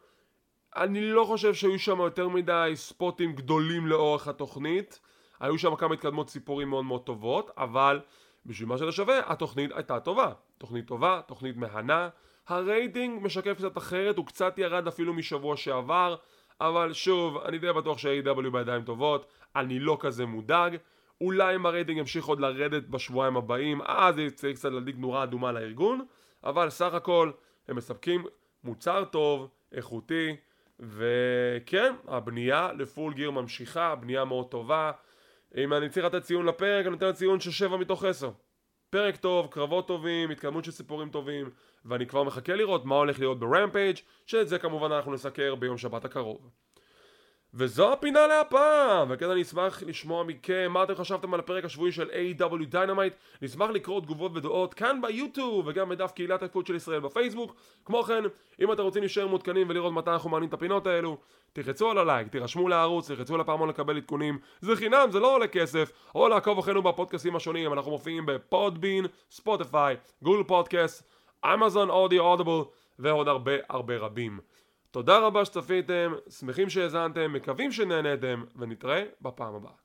אני 0.75 1.01
לא 1.01 1.25
חושב 1.25 1.53
שהיו 1.53 1.79
שם 1.79 1.99
יותר 1.99 2.29
מדי 2.29 2.71
ספוטים 2.75 3.34
גדולים 3.34 3.88
לאורך 3.88 4.27
התוכנית, 4.27 4.99
היו 5.39 5.57
שם 5.57 5.75
כמה 5.75 5.93
התקדמות 5.93 6.29
סיפורים 6.29 6.69
מאוד 6.69 6.86
מאוד 6.86 7.03
טובות, 7.03 7.51
אבל 7.57 7.99
בשביל 8.46 8.70
מה 8.70 8.78
שזה 8.78 8.91
שווה, 8.91 9.20
התוכנית 9.32 9.72
הייתה 9.76 10.00
טובה. 10.00 10.32
תוכנית 10.58 10.88
טובה, 10.88 11.22
תוכנית 11.28 11.58
מהנה, 11.58 12.10
הרייטינג 12.48 13.24
משקף 13.24 13.58
קצת 13.58 13.78
אחרת, 13.78 14.18
הוא 14.18 14.26
קצת 14.26 14.58
ירד 14.58 14.88
אפילו 14.88 15.14
משבוע 15.14 15.58
שעבר, 15.58 16.16
אבל 16.62 16.94
שוב, 16.94 17.38
אני 17.38 17.58
די 17.58 17.74
בטוח 17.74 17.98
ש-AW 17.98 18.50
בידיים 18.52 18.84
טובות, 18.84 19.26
אני 19.56 19.80
לא 19.80 19.98
כזה 20.00 20.26
מודאג. 20.26 20.78
אולי 21.22 21.56
אם 21.56 21.66
הרייטינג 21.66 22.00
ימשיך 22.00 22.26
עוד 22.26 22.39
לרדת 22.39 22.84
בשבועיים 22.88 23.38
הבאים, 23.38 23.82
אז 23.86 24.16
צריך 24.36 24.58
קצת 24.58 24.72
להדליק 24.72 24.96
נורה 24.98 25.24
אדומה 25.24 25.52
לארגון, 25.52 26.06
אבל 26.44 26.70
סך 26.70 26.94
הכל 26.94 27.32
הם 27.68 27.76
מספקים 27.76 28.26
מוצר 28.64 29.04
טוב, 29.04 29.48
איכותי, 29.72 30.36
וכן, 30.80 31.94
הבנייה 32.08 32.70
ל 32.74 32.82
Full 32.82 33.14
Gear 33.14 33.32
ממשיכה, 33.32 33.96
בנייה 33.96 34.26
מאוד 34.26 34.48
טובה. 34.48 34.91
אם 35.58 35.74
אני 35.74 35.89
צריך 35.89 36.06
לתת 36.06 36.22
ציון 36.22 36.45
לפרק, 36.45 36.86
אני 36.86 36.91
נותן 36.91 37.12
ציון 37.12 37.39
של 37.39 37.51
7 37.51 37.78
מתוך 37.78 38.04
10. 38.04 38.32
פרק 38.89 39.16
טוב, 39.16 39.47
קרבות 39.47 39.88
טובים, 39.88 40.32
התקדמות 40.32 40.66
של 40.66 40.72
סיפורים 40.72 41.10
טובים, 41.10 41.49
ואני 41.86 42.06
כבר 42.06 42.24
מחכה 42.24 42.56
לראות 42.56 42.86
מה 42.86 42.95
הולך 42.95 43.20
להיות 43.20 43.39
ב 43.39 43.46
Rampage, 43.46 43.97
שאת 44.26 44.47
זה 44.47 44.60
כמובן 44.60 44.91
אנחנו 44.91 45.14
נסקר 45.14 45.56
ביום 45.56 45.78
שבת 45.78 46.06
הקרוב. 46.06 46.49
וזו 47.56 47.93
הפינה 47.93 48.28
להפעם! 48.28 49.08
וכן 49.10 49.30
אני 49.30 49.41
אשמח 49.41 49.84
לשמוע 49.84 50.24
מכם 50.24 50.72
מה 50.72 50.84
אתם 50.84 50.95
חשבתם 50.95 51.34
על 51.34 51.39
הפרק 51.39 51.66
השבועי 51.66 51.91
של 51.91 52.10
AEW 52.09 52.66
Dynamite 52.66 53.14
נשמח 53.41 53.70
לקרוא 53.70 54.01
תגובות 54.01 54.32
ודעות 54.36 54.74
כאן 54.74 55.01
ביוטיוב 55.01 55.68
וגם 55.68 55.89
בדף 55.89 56.12
קהילת 56.12 56.41
ההיאבקות 56.41 56.68
של 56.68 56.76
ישראל 56.76 56.99
בפייסבוק 56.99 57.56
כמו 57.86 58.04
כן, 58.04 58.24
אם 58.60 58.72
אתם 58.72 58.84
רוצים 58.84 59.01
להישאר 59.01 59.28
מעודכנים 59.28 59.70
ולראות 59.70 59.93
מתי 59.93 60.10
אנחנו 60.10 60.30
מעלים 60.30 60.49
את 60.49 60.54
הפינות 60.54 60.88
האלו 60.88 61.18
תחצו 61.54 61.91
על 61.91 61.97
הלייק, 61.97 62.28
תירשמו 62.28 62.68
לערוץ, 62.68 63.12
תחצו 63.12 63.38
לפעמון 63.38 63.70
לקבל 63.70 63.97
עדכונים 63.97 64.39
זה 64.62 64.76
חינם, 64.76 65.08
זה 65.12 65.20
לא 65.20 65.36
עולה 65.36 65.47
כסף 65.47 65.91
או 66.16 66.28
לעקוב 66.28 66.60
אחרינו 66.60 66.82
בפודקאסים 66.82 67.36
השונים 67.36 67.74
אנחנו 67.74 67.91
מופיעים 67.91 68.26
בפודבין, 68.26 69.06
ספוטיפיי, 69.32 69.95
גוגל 70.22 70.43
פודקאסט, 70.43 71.04
אמזון 71.45 71.89
אודיו 71.89 72.22
אודיבל 72.22 72.62
ועוד 72.99 73.28
הרבה 73.28 73.51
הרבה 73.70 73.97
רבים 73.97 74.39
תודה 74.94 75.20
רבה 75.20 75.46
שצפיתם, 75.46 76.14
שמחים 76.30 76.70
שהאזנתם, 76.70 77.34
מקווים 77.34 77.72
שנהנתם, 77.72 78.44
ונתראה 78.56 79.04
בפעם 79.22 79.56
הבאה. 79.56 79.82